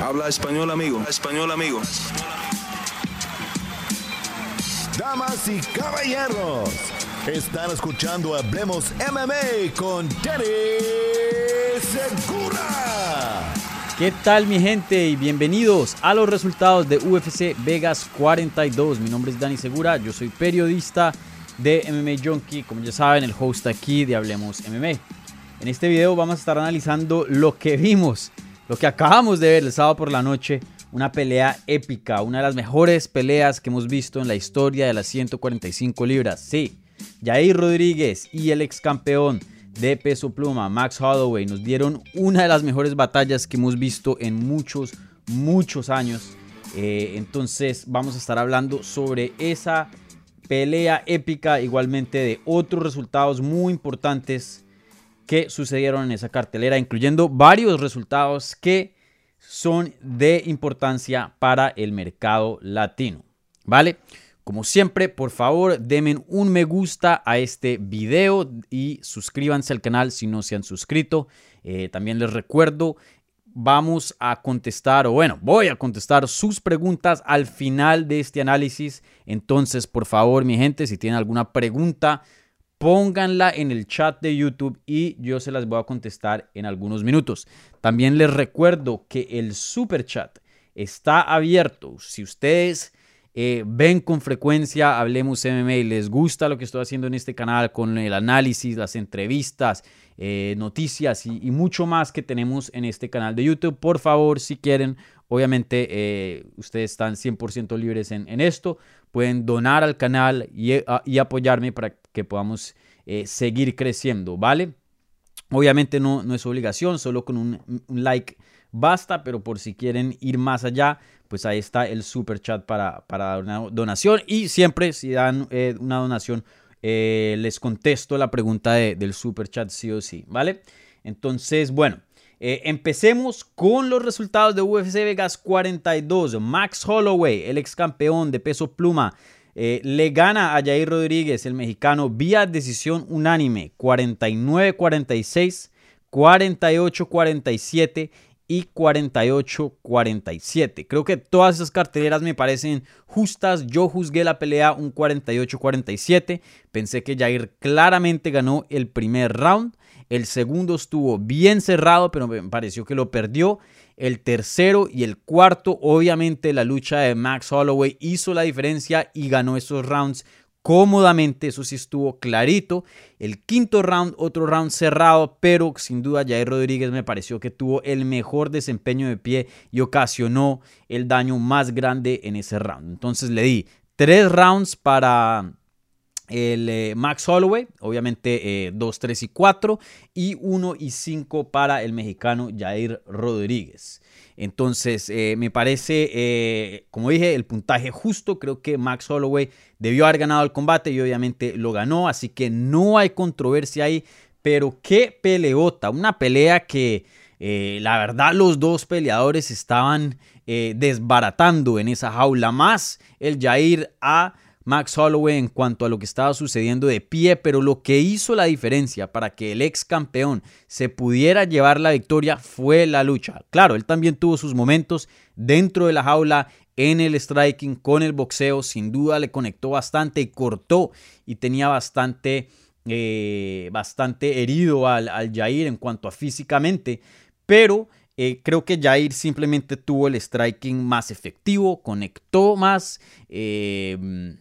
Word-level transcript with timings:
Habla 0.00 0.28
español, 0.28 0.70
amigo. 0.70 1.02
Español, 1.08 1.50
amigo. 1.50 1.80
Damas 4.96 5.48
y 5.48 5.58
caballeros, 5.76 6.70
están 7.26 7.72
escuchando 7.72 8.36
Hablemos 8.36 8.92
MMA 9.10 9.74
con 9.76 10.08
Danny 10.22 10.44
Segura. 11.80 13.52
¿Qué 13.98 14.12
tal 14.22 14.46
mi 14.46 14.60
gente? 14.60 15.08
Y 15.08 15.16
bienvenidos 15.16 15.96
a 16.00 16.14
los 16.14 16.28
resultados 16.28 16.88
de 16.88 16.98
UFC 16.98 17.56
Vegas 17.64 18.08
42. 18.16 19.00
Mi 19.00 19.10
nombre 19.10 19.32
es 19.32 19.40
Dani 19.40 19.56
Segura, 19.56 19.96
yo 19.96 20.12
soy 20.12 20.28
periodista 20.28 21.12
de 21.58 21.84
MMA 21.90 22.22
Junkie, 22.22 22.62
como 22.62 22.82
ya 22.82 22.92
saben, 22.92 23.24
el 23.24 23.34
host 23.36 23.66
aquí 23.66 24.04
de 24.04 24.14
Hablemos 24.14 24.62
MMA. 24.68 24.90
En 25.60 25.66
este 25.66 25.88
video 25.88 26.14
vamos 26.14 26.36
a 26.36 26.38
estar 26.38 26.56
analizando 26.56 27.26
lo 27.28 27.58
que 27.58 27.76
vimos 27.76 28.30
lo 28.68 28.76
que 28.76 28.86
acabamos 28.86 29.40
de 29.40 29.48
ver 29.48 29.64
el 29.64 29.72
sábado 29.72 29.96
por 29.96 30.12
la 30.12 30.22
noche, 30.22 30.60
una 30.92 31.10
pelea 31.10 31.58
épica, 31.66 32.22
una 32.22 32.38
de 32.38 32.44
las 32.44 32.54
mejores 32.54 33.08
peleas 33.08 33.60
que 33.60 33.70
hemos 33.70 33.88
visto 33.88 34.20
en 34.20 34.28
la 34.28 34.34
historia 34.34 34.86
de 34.86 34.92
las 34.92 35.06
145 35.06 36.04
libras. 36.06 36.40
Sí, 36.40 36.78
Jair 37.24 37.56
Rodríguez 37.56 38.28
y 38.32 38.50
el 38.50 38.60
ex 38.60 38.80
campeón 38.80 39.40
de 39.80 39.96
peso 39.96 40.30
pluma, 40.30 40.68
Max 40.68 41.00
Holloway, 41.00 41.46
nos 41.46 41.64
dieron 41.64 42.02
una 42.14 42.42
de 42.42 42.48
las 42.48 42.62
mejores 42.62 42.94
batallas 42.94 43.46
que 43.46 43.56
hemos 43.56 43.78
visto 43.78 44.18
en 44.20 44.34
muchos, 44.34 44.92
muchos 45.28 45.88
años. 45.88 46.36
Eh, 46.76 47.14
entonces 47.16 47.84
vamos 47.86 48.14
a 48.14 48.18
estar 48.18 48.38
hablando 48.38 48.82
sobre 48.82 49.32
esa 49.38 49.88
pelea 50.46 51.02
épica, 51.06 51.60
igualmente 51.60 52.18
de 52.18 52.40
otros 52.44 52.82
resultados 52.82 53.40
muy 53.40 53.72
importantes 53.72 54.64
que 55.28 55.50
sucedieron 55.50 56.04
en 56.04 56.12
esa 56.12 56.30
cartelera, 56.30 56.78
incluyendo 56.78 57.28
varios 57.28 57.80
resultados 57.80 58.56
que 58.56 58.94
son 59.38 59.94
de 60.00 60.42
importancia 60.46 61.34
para 61.38 61.68
el 61.68 61.92
mercado 61.92 62.58
latino. 62.62 63.22
¿Vale? 63.64 63.98
Como 64.42 64.64
siempre, 64.64 65.10
por 65.10 65.30
favor, 65.30 65.78
denme 65.78 66.16
un 66.28 66.48
me 66.48 66.64
gusta 66.64 67.22
a 67.26 67.36
este 67.36 67.76
video 67.78 68.50
y 68.70 68.98
suscríbanse 69.02 69.74
al 69.74 69.82
canal 69.82 70.12
si 70.12 70.26
no 70.26 70.40
se 70.40 70.56
han 70.56 70.62
suscrito. 70.62 71.28
Eh, 71.62 71.90
también 71.90 72.18
les 72.18 72.32
recuerdo, 72.32 72.96
vamos 73.44 74.16
a 74.18 74.40
contestar, 74.40 75.06
o 75.06 75.12
bueno, 75.12 75.38
voy 75.42 75.68
a 75.68 75.76
contestar 75.76 76.26
sus 76.26 76.58
preguntas 76.58 77.22
al 77.26 77.44
final 77.44 78.08
de 78.08 78.20
este 78.20 78.40
análisis. 78.40 79.02
Entonces, 79.26 79.86
por 79.86 80.06
favor, 80.06 80.46
mi 80.46 80.56
gente, 80.56 80.86
si 80.86 80.96
tienen 80.96 81.18
alguna 81.18 81.52
pregunta, 81.52 82.22
pónganla 82.78 83.50
en 83.50 83.70
el 83.70 83.86
chat 83.86 84.20
de 84.20 84.36
YouTube 84.36 84.78
y 84.86 85.16
yo 85.20 85.40
se 85.40 85.50
las 85.50 85.66
voy 85.66 85.80
a 85.80 85.84
contestar 85.84 86.48
en 86.54 86.64
algunos 86.64 87.04
minutos. 87.04 87.46
También 87.80 88.16
les 88.18 88.32
recuerdo 88.32 89.04
que 89.08 89.26
el 89.30 89.54
super 89.54 90.04
chat 90.04 90.38
está 90.74 91.20
abierto. 91.20 91.96
Si 91.98 92.22
ustedes 92.22 92.92
eh, 93.34 93.62
ven 93.66 94.00
con 94.00 94.20
frecuencia 94.20 94.98
Hablemos 94.98 95.44
MMA 95.44 95.74
y 95.74 95.84
les 95.84 96.08
gusta 96.08 96.48
lo 96.48 96.58
que 96.58 96.64
estoy 96.64 96.82
haciendo 96.82 97.06
en 97.06 97.14
este 97.14 97.34
canal 97.34 97.72
con 97.72 97.98
el 97.98 98.12
análisis, 98.12 98.76
las 98.76 98.96
entrevistas, 98.96 99.84
eh, 100.16 100.54
noticias 100.56 101.26
y, 101.26 101.50
mucho 101.50 101.86
más 101.86 102.10
que 102.10 102.22
tenemos 102.22 102.70
en 102.74 102.84
este 102.84 103.10
canal 103.10 103.36
de 103.36 103.44
YouTube, 103.44 103.78
por 103.78 104.00
favor, 104.00 104.40
si 104.40 104.56
quieren, 104.56 104.96
obviamente 105.28 105.86
eh, 105.88 106.46
ustedes 106.56 106.90
están 106.90 107.14
100% 107.14 107.76
libres 107.78 108.10
en, 108.10 108.40
esto, 108.40 108.78
pueden 109.12 109.46
donar 109.46 109.84
al 109.84 109.96
canal 109.96 110.48
y 110.52 111.18
apoyarme 111.18 111.70
para 111.70 111.94
que 112.18 112.24
podamos 112.24 112.74
eh, 113.06 113.28
seguir 113.28 113.76
creciendo, 113.76 114.36
¿vale? 114.36 114.74
Obviamente 115.52 116.00
no, 116.00 116.24
no 116.24 116.34
es 116.34 116.44
obligación, 116.46 116.98
solo 116.98 117.24
con 117.24 117.36
un, 117.36 117.82
like 117.86 118.36
basta, 118.72 119.22
pero 119.22 119.44
por 119.44 119.60
si 119.60 119.74
quieren 119.74 120.16
ir 120.18 120.36
más 120.36 120.64
allá, 120.64 120.98
pues 121.28 121.46
ahí 121.46 121.58
está 121.58 121.86
el 121.86 122.02
super 122.02 122.40
chat 122.40 122.66
para, 122.66 123.06
para 123.06 123.38
una 123.38 123.58
donación. 123.70 124.20
Y 124.26 124.48
siempre 124.48 124.92
si 124.92 125.12
dan 125.12 125.46
eh, 125.50 125.76
una 125.78 125.98
donación, 125.98 126.44
eh, 126.82 127.36
les 127.38 127.60
contesto 127.60 128.18
la 128.18 128.32
pregunta 128.32 128.72
del 128.72 129.14
super 129.14 129.46
chat 129.46 129.70
sí 129.70 129.92
o 129.92 130.00
sí, 130.00 130.24
¿vale? 130.26 130.62
Entonces, 131.04 131.70
bueno, 131.70 132.00
empecemos 132.40 133.44
con 133.44 133.90
los 133.90 134.04
resultados 134.04 134.56
de 134.56 134.62
UFC 134.62 134.94
Vegas 134.94 135.38
42. 135.38 136.40
Max 136.40 136.84
Holloway, 136.84 137.44
el 137.44 137.58
ex 137.58 137.76
campeón 137.76 138.32
de 138.32 138.40
peso 138.40 138.72
pluma, 138.72 139.14
eh, 139.54 139.80
le 139.84 140.10
gana 140.10 140.56
a 140.56 140.62
Jair 140.62 140.88
Rodríguez, 140.88 141.46
el 141.46 141.54
mexicano, 141.54 142.10
vía 142.10 142.46
decisión 142.46 143.06
unánime, 143.08 143.72
49-46, 143.78 145.70
48-47 146.10 148.10
y 148.48 148.64
48-47. 148.74 150.86
Creo 150.88 151.04
que 151.04 151.16
todas 151.18 151.56
esas 151.56 151.70
carteleras 151.70 152.22
me 152.22 152.34
parecen 152.34 152.82
justas. 153.06 153.66
Yo 153.66 153.88
juzgué 153.88 154.24
la 154.24 154.38
pelea 154.38 154.72
un 154.72 154.94
48-47. 154.94 156.40
Pensé 156.72 157.02
que 157.02 157.16
Jair 157.16 157.52
claramente 157.58 158.30
ganó 158.30 158.64
el 158.70 158.88
primer 158.88 159.34
round. 159.34 159.76
El 160.08 160.24
segundo 160.24 160.74
estuvo 160.74 161.18
bien 161.18 161.60
cerrado, 161.60 162.10
pero 162.10 162.26
me 162.26 162.42
pareció 162.44 162.86
que 162.86 162.94
lo 162.94 163.10
perdió. 163.10 163.58
El 163.98 164.20
tercero 164.20 164.88
y 164.90 165.02
el 165.02 165.16
cuarto, 165.16 165.76
obviamente 165.82 166.52
la 166.52 166.62
lucha 166.62 167.00
de 167.00 167.16
Max 167.16 167.50
Holloway 167.50 167.96
hizo 167.98 168.32
la 168.32 168.42
diferencia 168.42 169.10
y 169.12 169.28
ganó 169.28 169.56
esos 169.56 169.84
rounds 169.84 170.24
cómodamente, 170.62 171.48
eso 171.48 171.64
sí 171.64 171.74
estuvo 171.74 172.20
clarito. 172.20 172.84
El 173.18 173.42
quinto 173.42 173.82
round, 173.82 174.14
otro 174.16 174.46
round 174.46 174.70
cerrado, 174.70 175.38
pero 175.40 175.72
sin 175.76 176.02
duda 176.02 176.24
Jair 176.24 176.48
Rodríguez 176.48 176.92
me 176.92 177.02
pareció 177.02 177.40
que 177.40 177.50
tuvo 177.50 177.82
el 177.82 178.04
mejor 178.04 178.50
desempeño 178.50 179.08
de 179.08 179.16
pie 179.16 179.48
y 179.72 179.80
ocasionó 179.80 180.60
el 180.88 181.08
daño 181.08 181.38
más 181.38 181.74
grande 181.74 182.20
en 182.22 182.36
ese 182.36 182.60
round. 182.60 182.90
Entonces 182.90 183.30
le 183.30 183.42
di 183.42 183.66
tres 183.96 184.30
rounds 184.30 184.76
para 184.76 185.54
el 186.28 186.68
eh, 186.68 186.94
Max 186.96 187.28
Holloway, 187.28 187.66
obviamente 187.80 188.70
2, 188.72 188.96
eh, 188.96 188.98
3 189.00 189.22
y 189.22 189.28
4, 189.28 189.78
y 190.14 190.36
1 190.40 190.74
y 190.78 190.90
5 190.90 191.50
para 191.50 191.82
el 191.82 191.92
mexicano 191.92 192.50
Jair 192.56 193.02
Rodríguez. 193.06 194.02
Entonces, 194.36 195.10
eh, 195.10 195.34
me 195.36 195.50
parece, 195.50 196.86
como 196.90 197.10
dije, 197.10 197.34
el 197.34 197.44
puntaje 197.44 197.90
justo. 197.90 198.38
Creo 198.38 198.62
que 198.62 198.78
Max 198.78 199.10
Holloway 199.10 199.50
debió 199.78 200.04
haber 200.06 200.18
ganado 200.18 200.44
el 200.44 200.52
combate 200.52 200.92
y 200.92 201.00
obviamente 201.00 201.56
lo 201.56 201.72
ganó, 201.72 202.08
así 202.08 202.28
que 202.28 202.48
no 202.48 202.98
hay 202.98 203.10
controversia 203.10 203.84
ahí. 203.84 204.04
Pero 204.40 204.76
qué 204.80 205.18
peleota, 205.20 205.90
una 205.90 206.18
pelea 206.18 206.60
que 206.60 207.04
la 207.40 207.98
verdad 207.98 208.32
los 208.32 208.60
dos 208.60 208.86
peleadores 208.86 209.50
estaban 209.50 210.18
desbaratando 210.46 211.80
en 211.80 211.88
esa 211.88 212.12
jaula, 212.12 212.52
más 212.52 213.00
el 213.18 213.38
Jair 213.40 213.92
a 214.00 214.34
Max 214.68 214.98
Holloway 214.98 215.38
en 215.38 215.48
cuanto 215.48 215.86
a 215.86 215.88
lo 215.88 215.98
que 215.98 216.04
estaba 216.04 216.34
sucediendo 216.34 216.88
de 216.88 217.00
pie, 217.00 217.36
pero 217.36 217.62
lo 217.62 217.80
que 217.80 218.00
hizo 218.00 218.34
la 218.34 218.44
diferencia 218.44 219.10
para 219.12 219.34
que 219.34 219.52
el 219.52 219.62
ex 219.62 219.82
campeón 219.82 220.42
se 220.66 220.90
pudiera 220.90 221.44
llevar 221.44 221.80
la 221.80 221.92
victoria 221.92 222.36
fue 222.36 222.86
la 222.86 223.02
lucha. 223.02 223.46
Claro, 223.48 223.76
él 223.76 223.86
también 223.86 224.16
tuvo 224.16 224.36
sus 224.36 224.54
momentos 224.54 225.08
dentro 225.36 225.86
de 225.86 225.94
la 225.94 226.02
jaula, 226.02 226.48
en 226.76 227.00
el 227.00 227.18
striking, 227.18 227.76
con 227.76 228.02
el 228.02 228.12
boxeo, 228.12 228.62
sin 228.62 228.92
duda 228.92 229.18
le 229.18 229.30
conectó 229.30 229.70
bastante 229.70 230.20
y 230.20 230.26
cortó 230.26 230.90
y 231.24 231.36
tenía 231.36 231.68
bastante, 231.68 232.50
eh, 232.84 233.70
bastante 233.72 234.42
herido 234.42 234.86
al, 234.86 235.08
al 235.08 235.32
Jair 235.34 235.66
en 235.66 235.78
cuanto 235.78 236.08
a 236.08 236.10
físicamente, 236.10 237.00
pero 237.46 237.88
eh, 238.18 238.42
creo 238.42 238.66
que 238.66 238.78
Jair 238.78 239.14
simplemente 239.14 239.78
tuvo 239.78 240.08
el 240.08 240.20
striking 240.20 240.84
más 240.84 241.10
efectivo, 241.10 241.80
conectó 241.82 242.54
más. 242.54 243.00
Eh, 243.30 244.36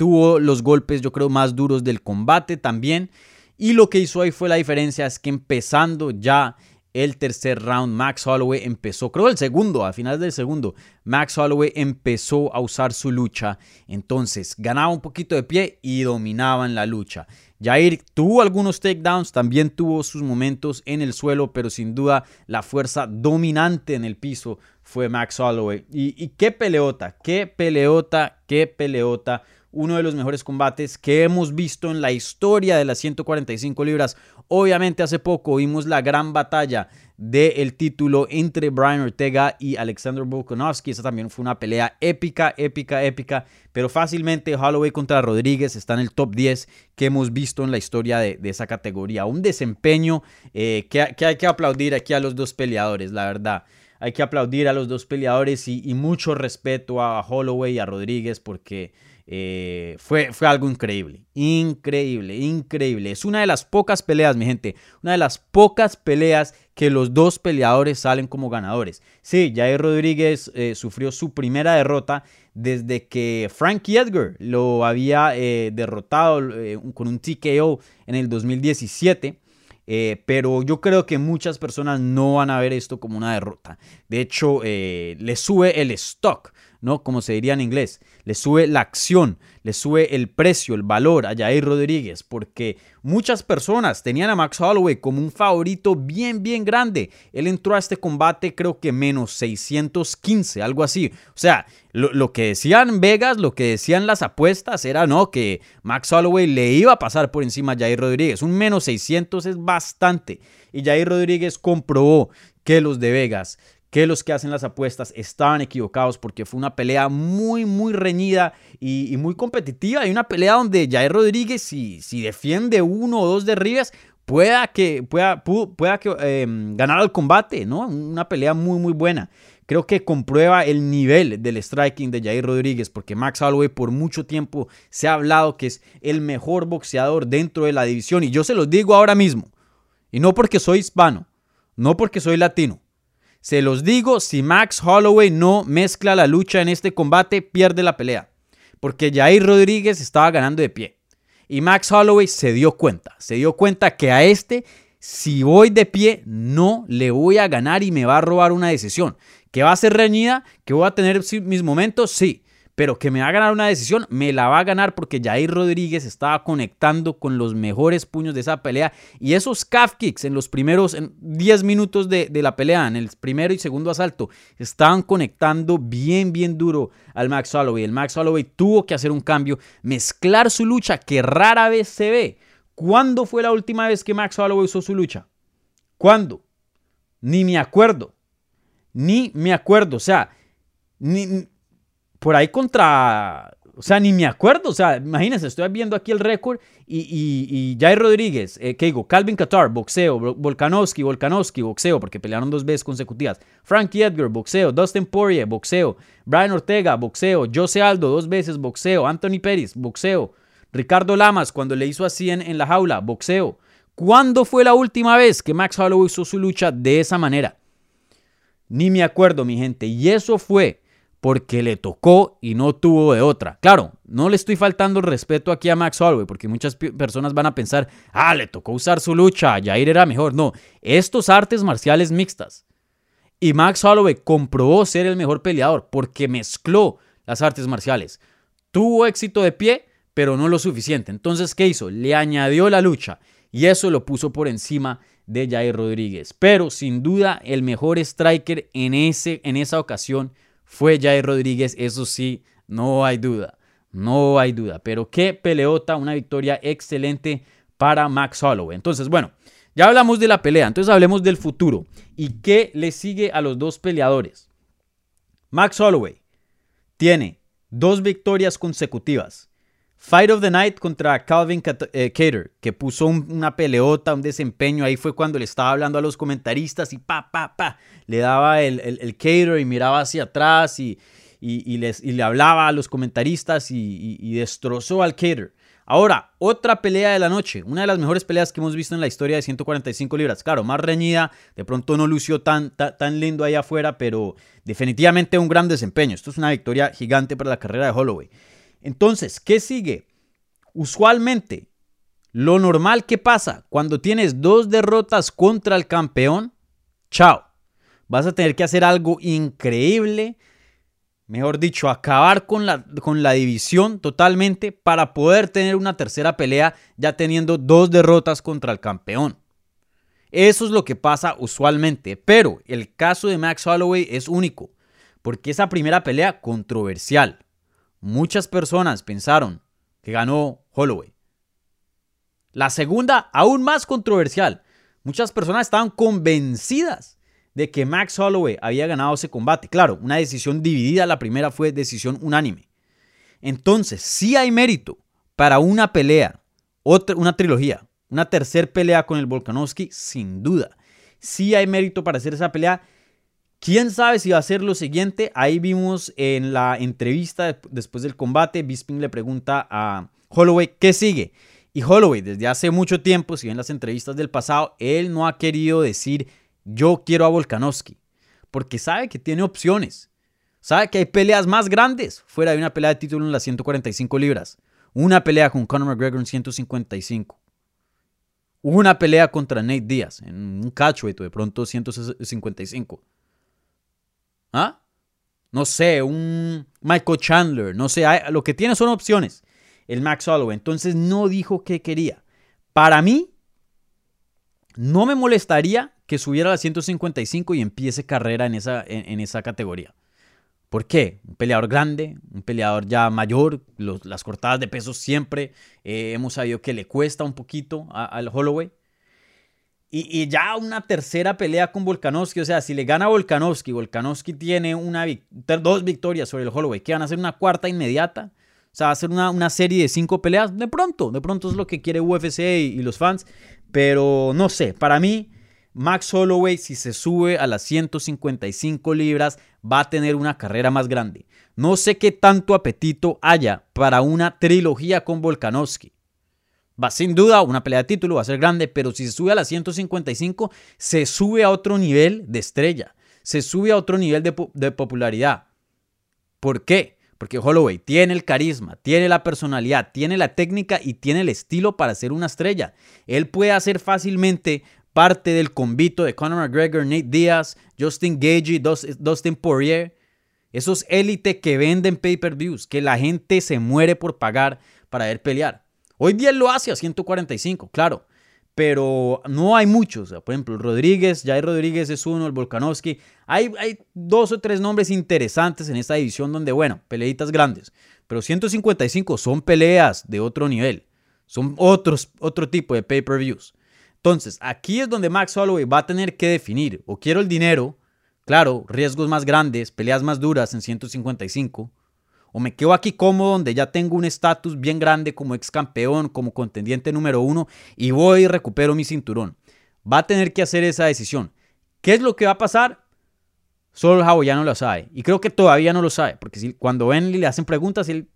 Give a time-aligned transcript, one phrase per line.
[0.00, 3.10] Tuvo los golpes, yo creo, más duros del combate también.
[3.58, 6.56] Y lo que hizo ahí fue la diferencia, es que empezando ya
[6.94, 10.74] el tercer round, Max Holloway empezó, creo el segundo, a finales del segundo,
[11.04, 13.58] Max Holloway empezó a usar su lucha.
[13.88, 17.26] Entonces ganaba un poquito de pie y dominaba en la lucha.
[17.62, 22.62] Jair tuvo algunos takedowns, también tuvo sus momentos en el suelo, pero sin duda la
[22.62, 25.84] fuerza dominante en el piso fue Max Holloway.
[25.92, 31.54] Y, y qué peleota, qué peleota, qué peleota uno de los mejores combates que hemos
[31.54, 34.16] visto en la historia de las 145 libras.
[34.48, 40.90] Obviamente hace poco vimos la gran batalla del título entre Brian Ortega y Alexander Volkanovski.
[40.90, 43.44] Esa también fue una pelea épica, épica, épica.
[43.72, 47.78] Pero fácilmente Holloway contra Rodríguez está en el top 10 que hemos visto en la
[47.78, 49.26] historia de, esa categoría.
[49.26, 50.22] Un desempeño
[50.54, 53.64] eh, que, que hay que aplaudir aquí a los dos peleadores, la verdad.
[54.00, 58.40] hay que aplaudir a los dos peleadores y, mucho respeto a Holloway y a Rodríguez
[58.40, 58.94] porque
[59.32, 63.12] eh, fue, fue algo increíble, increíble, increíble.
[63.12, 64.74] Es una de las pocas peleas, mi gente,
[65.04, 69.02] una de las pocas peleas que los dos peleadores salen como ganadores.
[69.22, 72.24] Sí, Jair Rodríguez eh, sufrió su primera derrota
[72.54, 76.50] desde que Frankie Edgar lo había eh, derrotado
[76.92, 77.78] con un TKO
[78.08, 79.38] en el 2017.
[79.92, 83.76] Eh, pero yo creo que muchas personas no van a ver esto como una derrota.
[84.08, 87.02] De hecho, eh, le sube el stock, ¿no?
[87.02, 88.00] Como se diría en inglés.
[88.30, 93.42] Le sube la acción, le sube el precio, el valor a Jair Rodríguez, porque muchas
[93.42, 97.10] personas tenían a Max Holloway como un favorito bien, bien grande.
[97.32, 101.10] Él entró a este combate creo que menos 615, algo así.
[101.30, 105.32] O sea, lo, que decían Vegas, lo que decían las apuestas era, ¿no?
[105.32, 108.42] Que Max Holloway le iba a pasar por encima a Jair Rodríguez.
[108.42, 110.38] Un menos 600 es bastante.
[110.72, 112.30] Y Jair Rodríguez comprobó
[112.62, 113.58] que los de Vegas
[113.90, 118.54] que los que hacen las apuestas estaban equivocados porque fue una pelea muy, muy reñida
[118.78, 120.06] y, muy competitiva.
[120.06, 123.92] Y una pelea donde Jair Rodríguez, si, si defiende uno o dos derribes,
[124.24, 127.88] pueda que, pueda, pueda que em, ganar el combate, ¿no?
[127.88, 129.28] Una pelea muy, muy buena.
[129.66, 134.24] Creo que comprueba el nivel del striking de Jair Rodríguez, porque Max Holloway por mucho
[134.24, 138.22] tiempo se ha hablado que es el mejor boxeador dentro de la división.
[138.22, 139.50] Y yo se los digo ahora mismo.
[140.12, 141.26] Y no porque soy hispano,
[141.76, 142.80] no porque soy latino
[143.40, 147.96] se los digo, si Max Holloway no mezcla la lucha en este combate, pierde la
[147.96, 148.30] pelea.
[148.80, 150.98] Porque Jair Rodríguez estaba ganando de pie.
[151.48, 153.16] Y Max Holloway se dio cuenta.
[153.18, 154.64] Se dio cuenta que a este,
[154.98, 158.68] si voy de pie, no le voy a ganar y me va a robar una
[158.68, 159.16] decisión.
[159.50, 162.44] Que va a ser reñida, que voy a tener mis momentos, sí
[162.80, 165.50] pero que me va a ganar una decisión, me la va a ganar porque Jair
[165.50, 170.32] Rodríguez estaba conectando con los mejores puños de esa pelea y esos calf kicks en
[170.32, 175.76] los primeros 10 minutos de, la pelea, en el primero y segundo asalto, estaban conectando
[175.76, 177.84] bien, bien duro al Max Holloway.
[177.84, 182.10] El Max Holloway tuvo que hacer un cambio, mezclar su lucha que rara vez se
[182.10, 182.38] ve.
[182.74, 185.26] ¿Cuándo fue la última vez que Max Holloway usó su lucha?
[185.98, 186.42] ¿Cuándo?
[187.20, 188.14] Ni me acuerdo.
[188.94, 189.98] Ni me acuerdo.
[189.98, 190.30] O sea,
[190.98, 191.46] ni,
[192.20, 196.18] por ahí contra, o sea, ni me acuerdo, o sea, imagínense, estoy viendo aquí el
[196.18, 199.08] récord y, y, y Jair Rodríguez, eh, ¿qué digo?
[199.08, 205.06] Calvin Qatar, boxeo, Volkanovski, Volkanovski, boxeo, porque pelearon dos veces consecutivas, Frankie Edgar, boxeo, Dustin
[205.06, 205.96] Poirier, boxeo,
[206.26, 210.34] Brian Ortega, boxeo, Jose Aldo, dos veces, boxeo, Anthony Pérez, boxeo,
[210.72, 213.58] Ricardo Lamas, cuando le hizo así en, en la jaula, boxeo.
[213.94, 217.56] ¿Cuándo fue la última vez que Max Holloway hizo su lucha de esa manera?
[218.68, 220.80] Ni me acuerdo, mi gente, y eso fue
[221.20, 223.58] porque le tocó y no tuvo de otra.
[223.60, 227.46] Claro, no le estoy faltando el respeto aquí a Max Holloway, porque muchas personas van
[227.46, 230.34] a pensar, ah, le tocó usar su lucha, Jair era mejor.
[230.34, 232.64] No, estos artes marciales mixtas.
[233.38, 238.20] Y Max Holloway comprobó ser el mejor peleador porque mezcló las artes marciales.
[238.70, 241.10] Tuvo éxito de pie, pero no lo suficiente.
[241.10, 241.90] Entonces, ¿qué hizo?
[241.90, 243.18] Le añadió la lucha
[243.50, 246.34] y eso lo puso por encima de Jair Rodríguez.
[246.38, 250.32] Pero sin duda el mejor striker en, ese, en esa ocasión
[250.70, 253.58] fue Jair Rodríguez, eso sí, no hay duda,
[253.90, 254.78] no hay duda.
[254.78, 257.42] Pero qué peleota, una victoria excelente
[257.76, 258.76] para Max Holloway.
[258.76, 259.32] Entonces, bueno,
[259.74, 261.86] ya hablamos de la pelea, entonces hablemos del futuro.
[262.16, 264.48] ¿Y qué le sigue a los dos peleadores?
[265.50, 266.22] Max Holloway
[266.96, 269.49] tiene dos victorias consecutivas.
[270.02, 274.82] Fight of the Night contra Calvin eh, Cater, que puso una peleota, un desempeño.
[274.82, 277.76] Ahí fue cuando le estaba hablando a los comentaristas y pa, pa, pa.
[278.06, 280.98] Le daba el, el, Cater y miraba hacia atrás y,
[281.38, 285.52] y, les, y le hablaba a los comentaristas y, destrozó al Cater.
[285.84, 289.02] Ahora, otra pelea de la noche, una de las mejores peleas que hemos visto en
[289.02, 290.42] la historia de 145 libras.
[290.42, 295.36] Claro, más reñida, de pronto no lució tan, tan, tan lindo ahí afuera, pero definitivamente
[295.36, 296.14] un gran desempeño.
[296.14, 298.30] Esto es una victoria gigante para la carrera de Holloway.
[298.82, 300.06] Entonces, ¿qué sigue?
[300.72, 301.68] Usualmente,
[302.32, 306.52] lo normal que pasa cuando tienes dos derrotas contra el campeón,
[307.10, 307.44] chao.
[308.08, 310.36] Vas a tener que hacer algo increíble,
[311.26, 316.74] mejor dicho, acabar con la, con la división totalmente para poder tener una tercera pelea
[316.96, 319.36] ya teniendo dos derrotas contra el campeón.
[320.32, 324.70] Eso es lo que pasa usualmente, pero el caso de Max Holloway es único,
[325.22, 327.44] porque esa primera pelea controversial
[328.00, 329.62] muchas personas pensaron
[330.02, 331.14] que ganó Holloway.
[332.52, 334.62] La segunda, aún más controversial.
[335.04, 337.18] Muchas personas estaban convencidas
[337.54, 339.68] de que Max Holloway había ganado ese combate.
[339.68, 342.68] Claro, una decisión dividida, la primera fue decisión unánime.
[343.40, 344.98] Entonces, sí hay mérito
[345.36, 346.40] para una pelea,
[346.82, 350.76] otra, una trilogía, una tercera pelea con el Volkanovski, sin duda.
[351.18, 352.82] Sí hay mérito para hacer esa pelea
[353.60, 355.30] ¿Quién sabe si va a ser lo siguiente?
[355.34, 361.34] Ahí vimos en la entrevista después del combate, Bisping le pregunta a Holloway, ¿qué sigue?
[361.74, 365.36] Y Holloway, desde hace mucho tiempo, si ven las entrevistas del pasado, él no ha
[365.36, 366.28] querido decir
[366.64, 367.98] yo quiero a Volkanovski,
[368.50, 370.08] porque sabe que tiene opciones.
[370.60, 374.18] Sabe que hay peleas más grandes fuera de una pelea de título en las 145
[374.18, 374.56] libras.
[374.94, 377.38] Una pelea con Conor McGregor en 155.
[378.62, 383.02] Una pelea contra Nate Diaz en un catchweight de pronto 155.
[384.52, 384.82] ¿Ah?
[385.52, 389.42] No sé, un Michael Chandler, no sé, lo que tiene son opciones
[389.90, 390.54] el Max Holloway.
[390.54, 392.22] Entonces no dijo qué quería.
[392.72, 393.34] Para mí,
[394.76, 399.42] no me molestaría que subiera a la 155 y empiece carrera en esa, en, esa
[399.42, 399.94] categoría.
[400.68, 401.20] ¿Por qué?
[401.26, 405.52] Un peleador grande, un peleador ya mayor, las cortadas de peso siempre
[405.82, 408.70] eh, hemos sabido que le cuesta un poquito al Holloway.
[409.92, 414.76] Y, ya una tercera pelea con Volkanovski, o sea, si le gana Volkanovski, Volkanovski tiene
[414.76, 415.04] una,
[415.60, 418.30] dos victorias sobre el Holloway, que van a ser una cuarta inmediata,
[418.66, 421.66] o sea, hacer una, una, serie de cinco peleas, de pronto, de pronto es lo
[421.66, 423.26] que quiere UFC y, los fans.
[423.72, 425.32] Pero no sé, para mí,
[425.72, 430.86] Max Holloway, si se sube a las 155 libras, va a tener una carrera más
[430.86, 431.26] grande.
[431.56, 435.92] No sé qué tanto apetito haya para una trilogía con Volkanovski.
[436.82, 439.32] Va sin duda, una pelea de título va a ser grande, pero si se sube
[439.32, 444.22] a las 155, se sube a otro nivel de estrella, se sube a otro nivel
[444.22, 445.48] de, popularidad.
[446.38, 446.98] ¿Por qué?
[447.18, 451.76] Porque Holloway tiene el carisma, tiene la personalidad, tiene la técnica y tiene el estilo
[451.76, 452.72] para ser una estrella.
[453.06, 454.62] Él puede hacer fácilmente
[454.94, 458.58] parte del convito de Conor McGregor, Nate Diaz, Justin Gagey,
[458.98, 459.96] Dustin Poirier.
[460.52, 464.58] Esos élite que venden pay-per-views, que la gente se muere por pagar
[464.88, 465.64] para ver pelear.
[466.02, 468.06] Hoy día lo hace a 145, claro
[468.60, 470.10] pero no hay muchos.
[470.10, 473.00] Por ejemplo, Rodríguez, Jair Rodríguez es uno, el Volkanovski.
[473.26, 477.72] Hay, hay dos o tres nombres interesantes en esta división donde, bueno, peleitas grandes.
[478.06, 480.84] Pero 155 son peleas de otro nivel.
[481.24, 483.54] Son otros, otro tipo de pay-per-views.
[483.96, 486.82] Entonces, aquí es donde Max Holloway va a tener que definir.
[486.84, 487.78] O quiero el dinero,
[488.26, 491.70] claro, riesgos más grandes, peleas más duras en 155
[492.32, 496.08] o me quedo aquí cómodo donde ya tengo un estatus bien grande como ex campeón,
[496.08, 499.36] como contendiente número uno y voy y recupero mi cinturón.
[499.90, 501.32] Va a tener que hacer esa decisión.
[501.80, 502.84] ¿Qué es lo que va a pasar?
[503.72, 504.88] Solo hawaiano lo sabe.
[504.92, 507.88] Y creo que todavía no lo sabe, porque si, cuando ven y le hacen preguntas,
[507.88, 508.08] él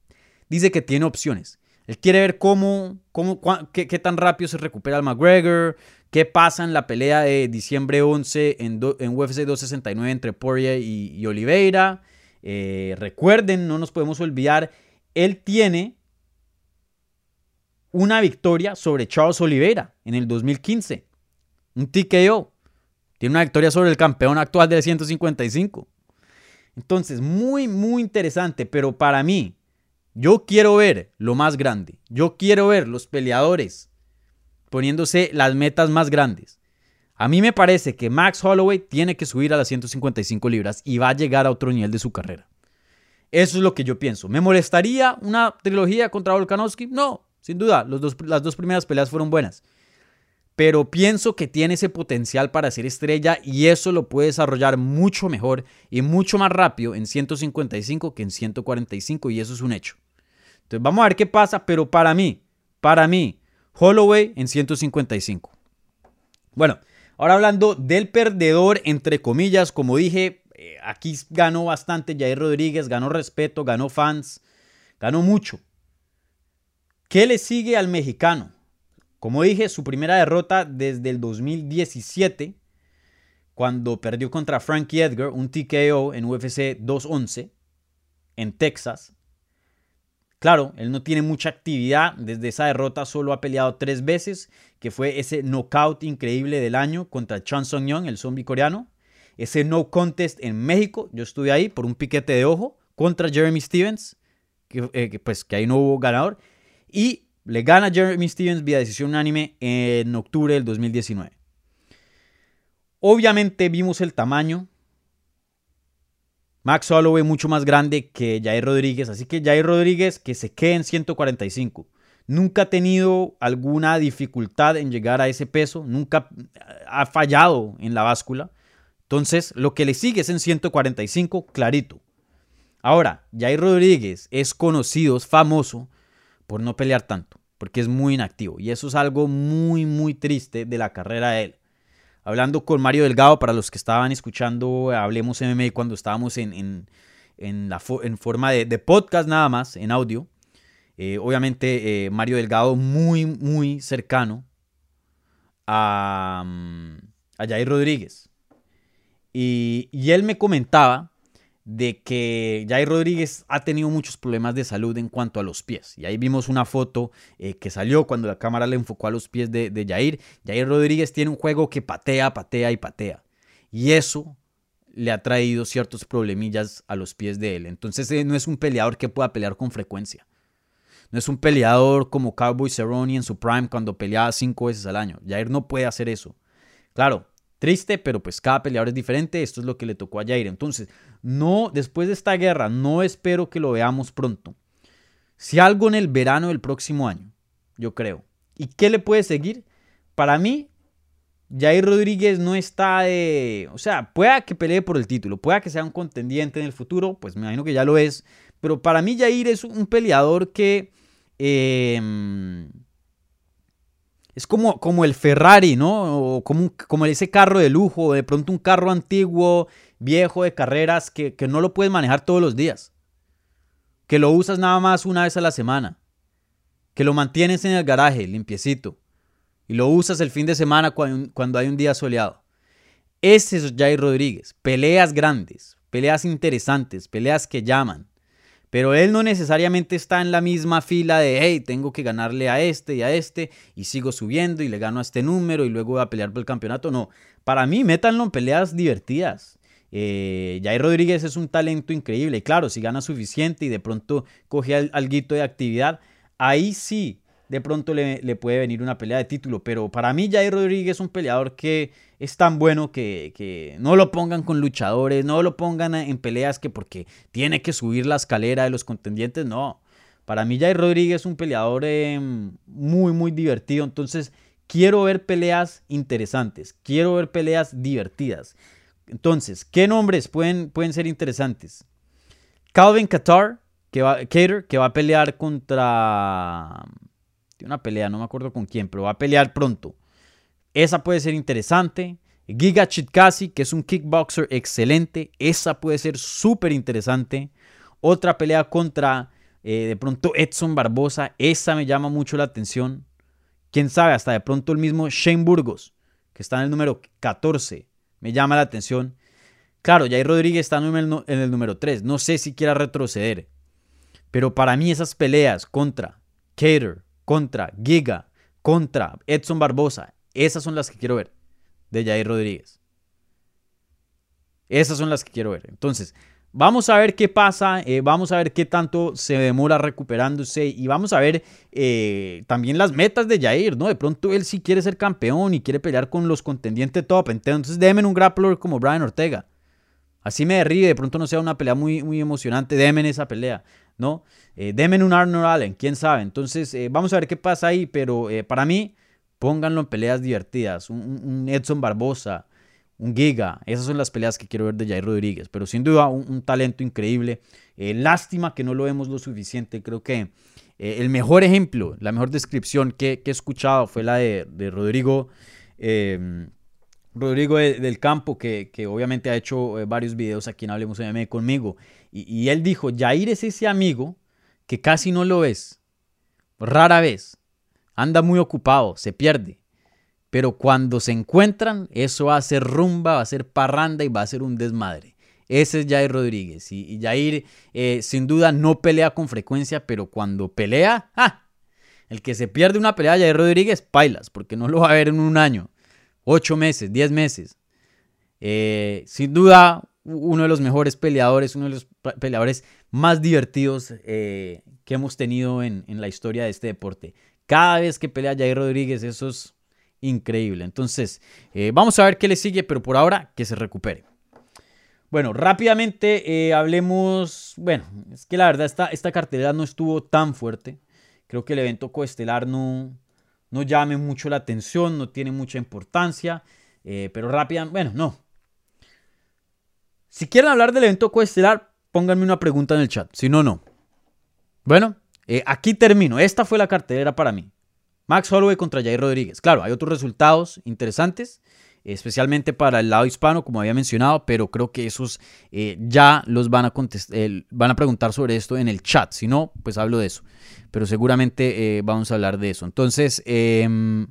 [0.48, 1.58] dice que tiene opciones.
[1.86, 3.40] Él quiere ver cómo, cómo
[3.72, 5.76] qué, tan rápido se recupera el McGregor,
[6.10, 11.24] qué pasa en la pelea de diciembre 11 en, en UFC 269 entre Poirier y
[11.26, 12.02] Oliveira.
[12.46, 14.70] Eh, recuerden, no nos podemos olvidar,
[15.14, 15.96] él tiene
[17.90, 21.06] una victoria sobre Charles Oliveira en el 2015.
[21.74, 22.52] Un TKO.
[23.16, 25.88] Tiene una victoria sobre el campeón actual de 155.
[26.76, 29.56] Entonces, muy, muy interesante, pero para mí,
[30.12, 31.98] yo quiero ver lo más grande.
[32.10, 33.88] Yo quiero ver los peleadores
[34.68, 36.58] poniéndose las metas más grandes.
[37.16, 40.98] A mí me parece que Max Holloway tiene que subir a las 155 libras y
[40.98, 42.48] va a llegar a otro nivel de su carrera.
[43.30, 44.28] Eso es lo que yo pienso.
[44.28, 46.86] ¿Me molestaría una trilogía contra Volkanovski?
[46.86, 47.84] No, sin duda.
[47.84, 49.62] las dos primeras peleas fueron buenas.
[50.56, 55.28] Pero pienso que tiene ese potencial para ser estrella y eso lo puede desarrollar mucho
[55.28, 59.96] mejor y mucho más rápido en 155 que en 145 y eso es un hecho.
[60.62, 62.44] Entonces vamos a ver qué pasa, pero para mí,
[62.80, 63.40] para mí,
[63.72, 65.50] Holloway en 155.
[66.54, 66.78] Bueno,
[67.16, 73.08] Ahora hablando del perdedor, entre comillas, como dije, eh, aquí ganó bastante Jair Rodríguez, ganó
[73.08, 74.40] respeto, ganó fans,
[74.98, 75.60] ganó mucho.
[77.08, 78.52] ¿Qué le sigue al mexicano?
[79.20, 82.58] Como dije, su primera derrota desde el 2017,
[83.54, 87.52] cuando perdió contra Frankie Edgar, un TKO en UFC 211
[88.36, 89.12] en Texas.
[90.44, 92.12] Claro, él no tiene mucha actividad.
[92.18, 97.08] Desde esa derrota solo ha peleado tres veces, que fue ese knockout increíble del año
[97.08, 98.86] contra Chan Song Young, el zombie coreano.
[99.38, 103.58] Ese no contest en México, yo estuve ahí por un piquete de ojo contra Jeremy
[103.58, 104.18] Stevens,
[104.68, 106.36] que, eh, pues que ahí no hubo ganador.
[106.92, 111.32] Y le gana Jeremy Stevens vía decisión unánime en octubre del 2019.
[113.00, 114.68] Obviamente vimos el tamaño
[116.64, 120.72] Max Holloway mucho más grande que Jair Rodríguez, así que Jair Rodríguez que se quede
[120.72, 121.86] en 145.
[122.26, 126.30] Nunca ha tenido alguna dificultad en llegar a ese peso, nunca
[126.88, 128.50] ha fallado en la báscula.
[129.02, 132.00] Entonces, lo que le sigue es en 145, clarito.
[132.80, 135.90] Ahora, Jair Rodríguez es conocido, es famoso
[136.46, 138.58] por no pelear tanto, porque es muy inactivo.
[138.58, 141.56] Y eso es algo muy, muy triste de la carrera de él.
[142.24, 146.86] Hablando con Mario Delgado, para los que estaban escuchando, hablemos MMA cuando estábamos en,
[147.36, 150.26] en, la en forma de, podcast nada más, en audio.
[150.96, 154.44] Eh, obviamente, eh, Mario Delgado muy, muy cercano
[155.66, 156.96] a, mm,
[157.38, 158.30] a Jair Rodríguez.
[159.32, 161.13] Y, y él me comentaba
[161.64, 165.94] de que Jair Rodríguez ha tenido muchos problemas de salud en cuanto a los pies.
[165.96, 169.28] Y ahí vimos una foto eh, que salió cuando la cámara le enfocó a los
[169.28, 170.20] pies de, Jair.
[170.46, 173.22] Jair Rodríguez tiene un juego que patea, patea y patea.
[173.70, 174.36] Y eso
[174.92, 177.66] le ha traído ciertos problemillas a los pies de él.
[177.66, 180.26] Entonces eh, no es un peleador que pueda pelear con frecuencia.
[181.10, 184.96] No es un peleador como Cowboy Cerrone en su prime cuando peleaba cinco veces al
[184.96, 185.18] año.
[185.26, 186.36] Jair no puede hacer eso.
[186.92, 187.26] Claro,
[187.64, 189.42] Triste, pero pues cada peleador es diferente.
[189.42, 190.46] Esto es lo que le tocó a Jair.
[190.46, 190.86] Entonces,
[191.22, 194.54] no, después de esta guerra, no espero que lo veamos pronto.
[195.38, 197.32] Si algo en el verano del próximo año,
[197.78, 198.22] yo creo.
[198.54, 199.64] ¿Y qué le puede seguir?
[200.14, 200.68] Para mí,
[201.58, 203.70] Jair Rodríguez no está de.
[203.72, 206.72] O sea, pueda que pelee por el título, pueda que sea un contendiente en el
[206.74, 208.26] futuro, pues me imagino que ya lo es.
[208.60, 210.92] Pero para mí, Jair es un peleador que.
[211.38, 211.98] Eh,
[214.34, 216.36] es como, como el Ferrari, ¿no?
[216.36, 221.10] O como, como ese carro de lujo, de pronto un carro antiguo, viejo, de carreras,
[221.10, 222.92] que, no lo puedes manejar todos los días.
[224.06, 225.98] Que lo usas nada más una vez a la semana.
[226.94, 228.98] Que lo mantienes en el garaje, limpiecito.
[229.68, 232.42] Y lo usas el fin de semana cuando, cuando hay un día soleado.
[233.22, 234.54] Ese es Jair Rodríguez.
[234.62, 238.08] Peleas grandes, peleas interesantes, peleas que llaman.
[238.74, 242.60] Pero él no necesariamente está en la misma fila de, hey, tengo que ganarle a
[242.60, 245.92] este y a este y sigo subiendo y le gano a este número y luego
[245.92, 246.90] voy a pelear por el campeonato.
[246.90, 247.08] No,
[247.44, 249.60] para mí métanlo en peleas divertidas.
[249.92, 252.38] Eh, Jair Rodríguez es un talento increíble.
[252.38, 256.00] Y claro, si gana suficiente y de pronto coge algo de actividad,
[256.36, 257.20] ahí sí
[257.54, 259.62] de pronto le, puede venir una pelea de título.
[259.62, 264.10] Pero para mí Jair Rodríguez es un peleador que es tan bueno que, no lo
[264.10, 268.64] pongan con luchadores, no lo pongan en peleas que porque tiene que subir la escalera
[268.64, 269.46] de los contendientes.
[269.46, 269.80] No,
[270.24, 273.84] para mí Jair Rodríguez es un peleador em, muy, muy divertido.
[273.84, 274.32] Entonces
[274.66, 278.56] quiero ver peleas interesantes, quiero ver peleas divertidas.
[279.06, 281.84] Entonces, ¿qué nombres pueden, pueden ser interesantes?
[282.72, 283.60] Calvin Qatar,
[283.92, 286.84] que va, Cater, que va a pelear contra
[287.66, 289.94] una pelea, no me acuerdo con quién, pero va a pelear pronto.
[290.74, 292.18] Esa puede ser interesante.
[292.46, 295.30] Giga Chitkasi, que es un kickboxer excelente.
[295.38, 297.50] Esa puede ser súper interesante.
[298.00, 299.30] Otra pelea contra
[299.62, 301.34] eh, de pronto Edson Barbosa.
[301.38, 303.06] Esa me llama mucho la atención.
[303.70, 305.94] Quién sabe, hasta de pronto el mismo Shane Burgos,
[306.32, 307.86] que está en el número 14.
[308.20, 309.16] Me llama la atención.
[309.80, 312.02] Claro, Jair Rodríguez está en el, en el número 3.
[312.02, 313.48] No sé si quiera retroceder.
[314.30, 316.20] Pero para mí esas peleas contra
[316.56, 318.28] Cater, contra Giga,
[318.62, 320.14] contra Edson Barbosa.
[320.32, 321.32] Esas son las que quiero ver
[321.90, 322.80] de Jair Rodríguez.
[324.68, 325.66] Esas son las que quiero ver.
[325.68, 326.14] Entonces,
[326.52, 330.86] vamos a ver qué pasa, eh, vamos a ver qué tanto se demora recuperándose y
[330.86, 333.88] vamos a ver eh, también las metas de Jair, ¿no?
[333.88, 337.30] De pronto él sí quiere ser campeón y quiere pelear con los contendientes top.
[337.30, 339.46] Entonces, déjenme un grappler como Brian Ortega.
[340.22, 343.62] Así me derribe, de pronto no sea una pelea muy, muy emocionante, démen esa pelea,
[343.98, 344.24] ¿no?
[344.56, 346.22] Eh, denme un Arnold Allen, quién sabe.
[346.22, 348.94] Entonces, eh, vamos a ver qué pasa ahí, pero eh, para mí,
[349.38, 350.90] pónganlo en peleas divertidas.
[350.90, 352.46] Un, Edson Barbosa,
[352.98, 356.08] un Giga, esas son las peleas que quiero ver de Jair Rodríguez, pero sin duda
[356.08, 357.40] un, talento increíble.
[357.76, 360.30] lástima que no lo vemos lo suficiente, creo que
[360.78, 365.28] el mejor ejemplo, la mejor descripción que, he escuchado fue la de, de Rodrigo.
[367.14, 371.76] Rodrigo del Campo, que, obviamente ha hecho eh, varios videos aquí en Hablemos MMA conmigo,
[372.16, 374.16] y, él dijo, Jair es ese amigo
[374.68, 375.80] que casi no lo ves,
[376.60, 377.38] rara vez,
[377.96, 379.58] anda muy ocupado, se pierde,
[380.30, 384.22] pero cuando se encuentran, eso va a ser rumba, va a ser parranda y va
[384.22, 385.16] a ser un desmadre.
[385.48, 390.52] Ese es Jair Rodríguez, y, Jair eh, sin duda no pelea con frecuencia, pero cuando
[390.52, 391.48] pelea, ¡ah!
[392.08, 394.94] El que se pierde una pelea de Jair Rodríguez, pailas, porque no lo va a
[394.94, 395.70] ver en un año.
[396.22, 397.58] 8 meses, 10 meses.
[398.40, 401.86] Eh, sin duda, uno de los mejores peleadores, uno de los
[402.20, 407.14] peleadores más divertidos eh, que hemos tenido en, la historia de este deporte.
[407.46, 409.54] Cada vez que pelea Jair Rodríguez, eso es
[410.00, 410.64] increíble.
[410.64, 411.20] Entonces,
[411.52, 414.04] eh, vamos a ver qué le sigue, pero por ahora que se recupere.
[415.10, 417.54] Bueno, rápidamente hablemos.
[417.56, 419.12] Bueno, es que la verdad, esta, esta
[419.52, 420.80] no estuvo tan fuerte.
[421.26, 422.96] Creo que el evento coestelar no,
[423.54, 426.42] no llame mucho la atención, no tiene mucha importancia,
[426.82, 428.23] eh, pero rápida, bueno, no.
[430.14, 433.64] Si quieren hablar del evento coestelar, pónganme una pregunta en el chat, si no, no.
[434.62, 434.94] Bueno,
[435.26, 437.50] eh, aquí termino, esta fue la cartelera para mí.
[438.06, 439.40] Max Holloway contra Jair Rodríguez.
[439.40, 441.42] Claro, hay otros resultados interesantes.
[441.82, 445.18] especialmente para el lado hispano, como había mencionado, pero creo que esos
[445.50, 446.72] eh, ya los van a,
[447.50, 449.12] van a preguntar sobre esto en el chat.
[449.12, 450.22] Si no, pues hablo de eso.
[450.70, 452.66] Pero seguramente eh, vamos a hablar de eso.
[452.66, 454.06] Entonces, em,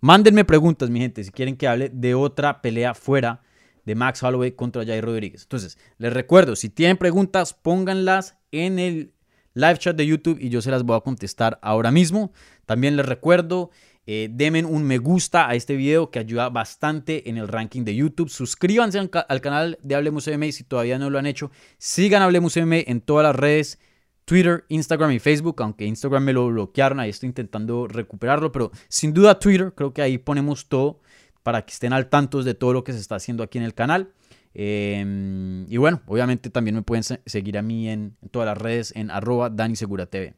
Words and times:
mándenme 0.00 0.44
preguntas, 0.44 0.90
mi 0.90 1.00
gente, 1.00 1.24
si 1.24 1.30
quieren 1.30 1.56
que 1.56 1.66
hable 1.66 1.88
de 1.88 2.14
otra 2.14 2.60
pelea 2.60 2.92
fuera 2.92 3.40
de 3.86 3.94
Max 3.94 4.22
Holloway 4.22 4.52
contra 4.52 4.84
Jair 4.84 5.04
Rodríguez. 5.04 5.42
Entonces, 5.42 5.78
les 5.96 6.12
recuerdo, 6.12 6.56
si 6.56 6.68
tienen 6.68 6.98
preguntas, 6.98 7.54
pónganlas 7.54 8.36
en 8.50 8.78
el 8.78 9.14
live 9.54 9.78
chat 9.78 9.96
de 9.96 10.06
YouTube 10.06 10.38
y 10.40 10.50
yo 10.50 10.60
se 10.60 10.70
las 10.70 10.82
voy 10.82 10.96
a 10.96 11.00
contestar 11.00 11.58
ahora 11.62 11.90
mismo. 11.90 12.32
También 12.66 12.96
les 12.96 13.06
recuerdo, 13.06 13.70
eh, 14.06 14.28
un 14.68 14.84
me 14.84 14.98
gusta 14.98 15.48
a 15.48 15.54
este 15.54 15.76
video 15.76 16.10
que 16.10 16.18
ayuda 16.18 16.50
bastante 16.50 17.30
en 17.30 17.38
el 17.38 17.48
ranking 17.48 17.84
de 17.84 17.94
YouTube. 17.94 18.28
Suscríbanse 18.28 18.98
al, 18.98 19.40
canal 19.40 19.78
de 19.82 19.94
Hablemos 19.94 20.28
MMA 20.28 20.52
si 20.52 20.64
todavía 20.64 20.98
no 20.98 21.08
lo 21.08 21.18
han 21.18 21.26
hecho. 21.26 21.50
Sigan 21.78 22.22
Hablemos 22.22 22.56
MMA 22.56 22.80
en 22.86 23.00
todas 23.00 23.24
las 23.24 23.36
redes. 23.36 23.78
Twitter, 24.24 24.64
Instagram 24.68 25.12
y 25.12 25.20
Facebook, 25.20 25.62
aunque 25.62 25.86
Instagram 25.86 26.24
me 26.24 26.32
lo 26.32 26.48
bloquearon, 26.48 26.98
ahí 26.98 27.10
estoy 27.10 27.28
intentando 27.28 27.86
recuperarlo, 27.86 28.50
pero 28.50 28.72
sin 28.88 29.14
duda 29.14 29.38
Twitter, 29.38 29.72
creo 29.72 29.94
que 29.94 30.02
ahí 30.02 30.18
ponemos 30.18 30.68
todo 30.68 30.98
para 31.46 31.64
que 31.64 31.72
estén 31.72 31.92
al 31.92 32.08
tanto 32.08 32.42
de 32.42 32.54
todo 32.54 32.72
lo 32.72 32.82
que 32.82 32.92
se 32.92 32.98
está 32.98 33.14
haciendo 33.14 33.44
aquí 33.44 33.56
en 33.56 33.62
el 33.62 33.72
canal. 33.72 34.10
Em, 34.52 35.64
y 35.70 35.76
bueno, 35.76 36.02
obviamente 36.06 36.50
también 36.50 36.74
me 36.74 36.82
pueden 36.82 37.04
seguir 37.04 37.56
a 37.56 37.62
mí 37.62 37.88
en, 37.88 38.16
todas 38.32 38.46
las 38.46 38.58
redes 38.58 38.92
en 38.96 39.12
arroba 39.12 39.48
DaniSeguraTV. 39.48 40.34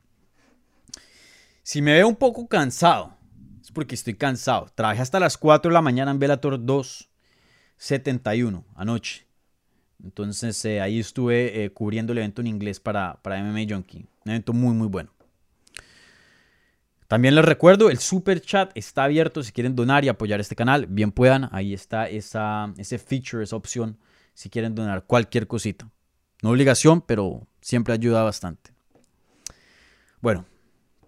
Si 1.63 1.81
me 1.81 1.95
veo 1.95 2.09
un 2.09 2.17
poco 2.17 2.47
cansado, 2.47 3.17
es 3.63 3.73
porque 3.73 3.95
estoy 3.95 4.17
cansado. 4.17 4.67
Trabajé 4.75 5.01
hasta 5.01 5.19
las 5.19 5.39
4 5.39 5.71
de 5.71 5.73
la 5.73 5.81
mañana 5.81 6.11
en 6.11 6.19
Velator 6.19 6.63
271 6.63 8.67
anoche. 8.77 9.27
Entonces 10.05 10.63
eh, 10.67 10.83
ahí 10.83 11.01
estuve 11.01 11.65
eh, 11.65 11.71
cubriendo 11.71 12.13
el 12.13 12.19
evento 12.19 12.43
en 12.43 12.49
inglés 12.49 12.81
para, 12.81 13.19
para 13.23 13.43
MMA 13.43 13.61
Junkie. 13.67 14.07
Un 14.27 14.33
evento 14.33 14.53
muy, 14.53 14.75
muy 14.75 14.89
bueno. 14.89 15.11
También 17.09 17.35
les 17.35 17.45
recuerdo, 17.45 17.89
el 17.89 17.99
super 17.99 18.43
chat 18.43 18.71
está 18.75 19.05
abierto 19.05 19.43
si 19.43 19.51
quieren 19.51 19.75
donar 19.75 20.05
y 20.05 20.11
apoyar 20.11 20.41
este 20.41 20.55
canal. 20.55 20.87
Bien 20.87 21.11
puedan, 21.11 21.49
ahí 21.53 21.73
está 21.73 22.07
esa, 22.07 22.73
ese 22.77 22.99
feature, 22.99 23.43
esa 23.43 23.57
opción, 23.57 23.99
si 24.35 24.51
quieren 24.51 24.75
donar 24.75 25.05
cualquier 25.07 25.47
cosita. 25.47 25.91
No 26.43 26.51
obligación, 26.51 27.01
pero 27.01 27.47
siempre 27.63 27.95
ayuda 27.95 28.23
bastante. 28.23 28.73
Bueno, 30.21 30.45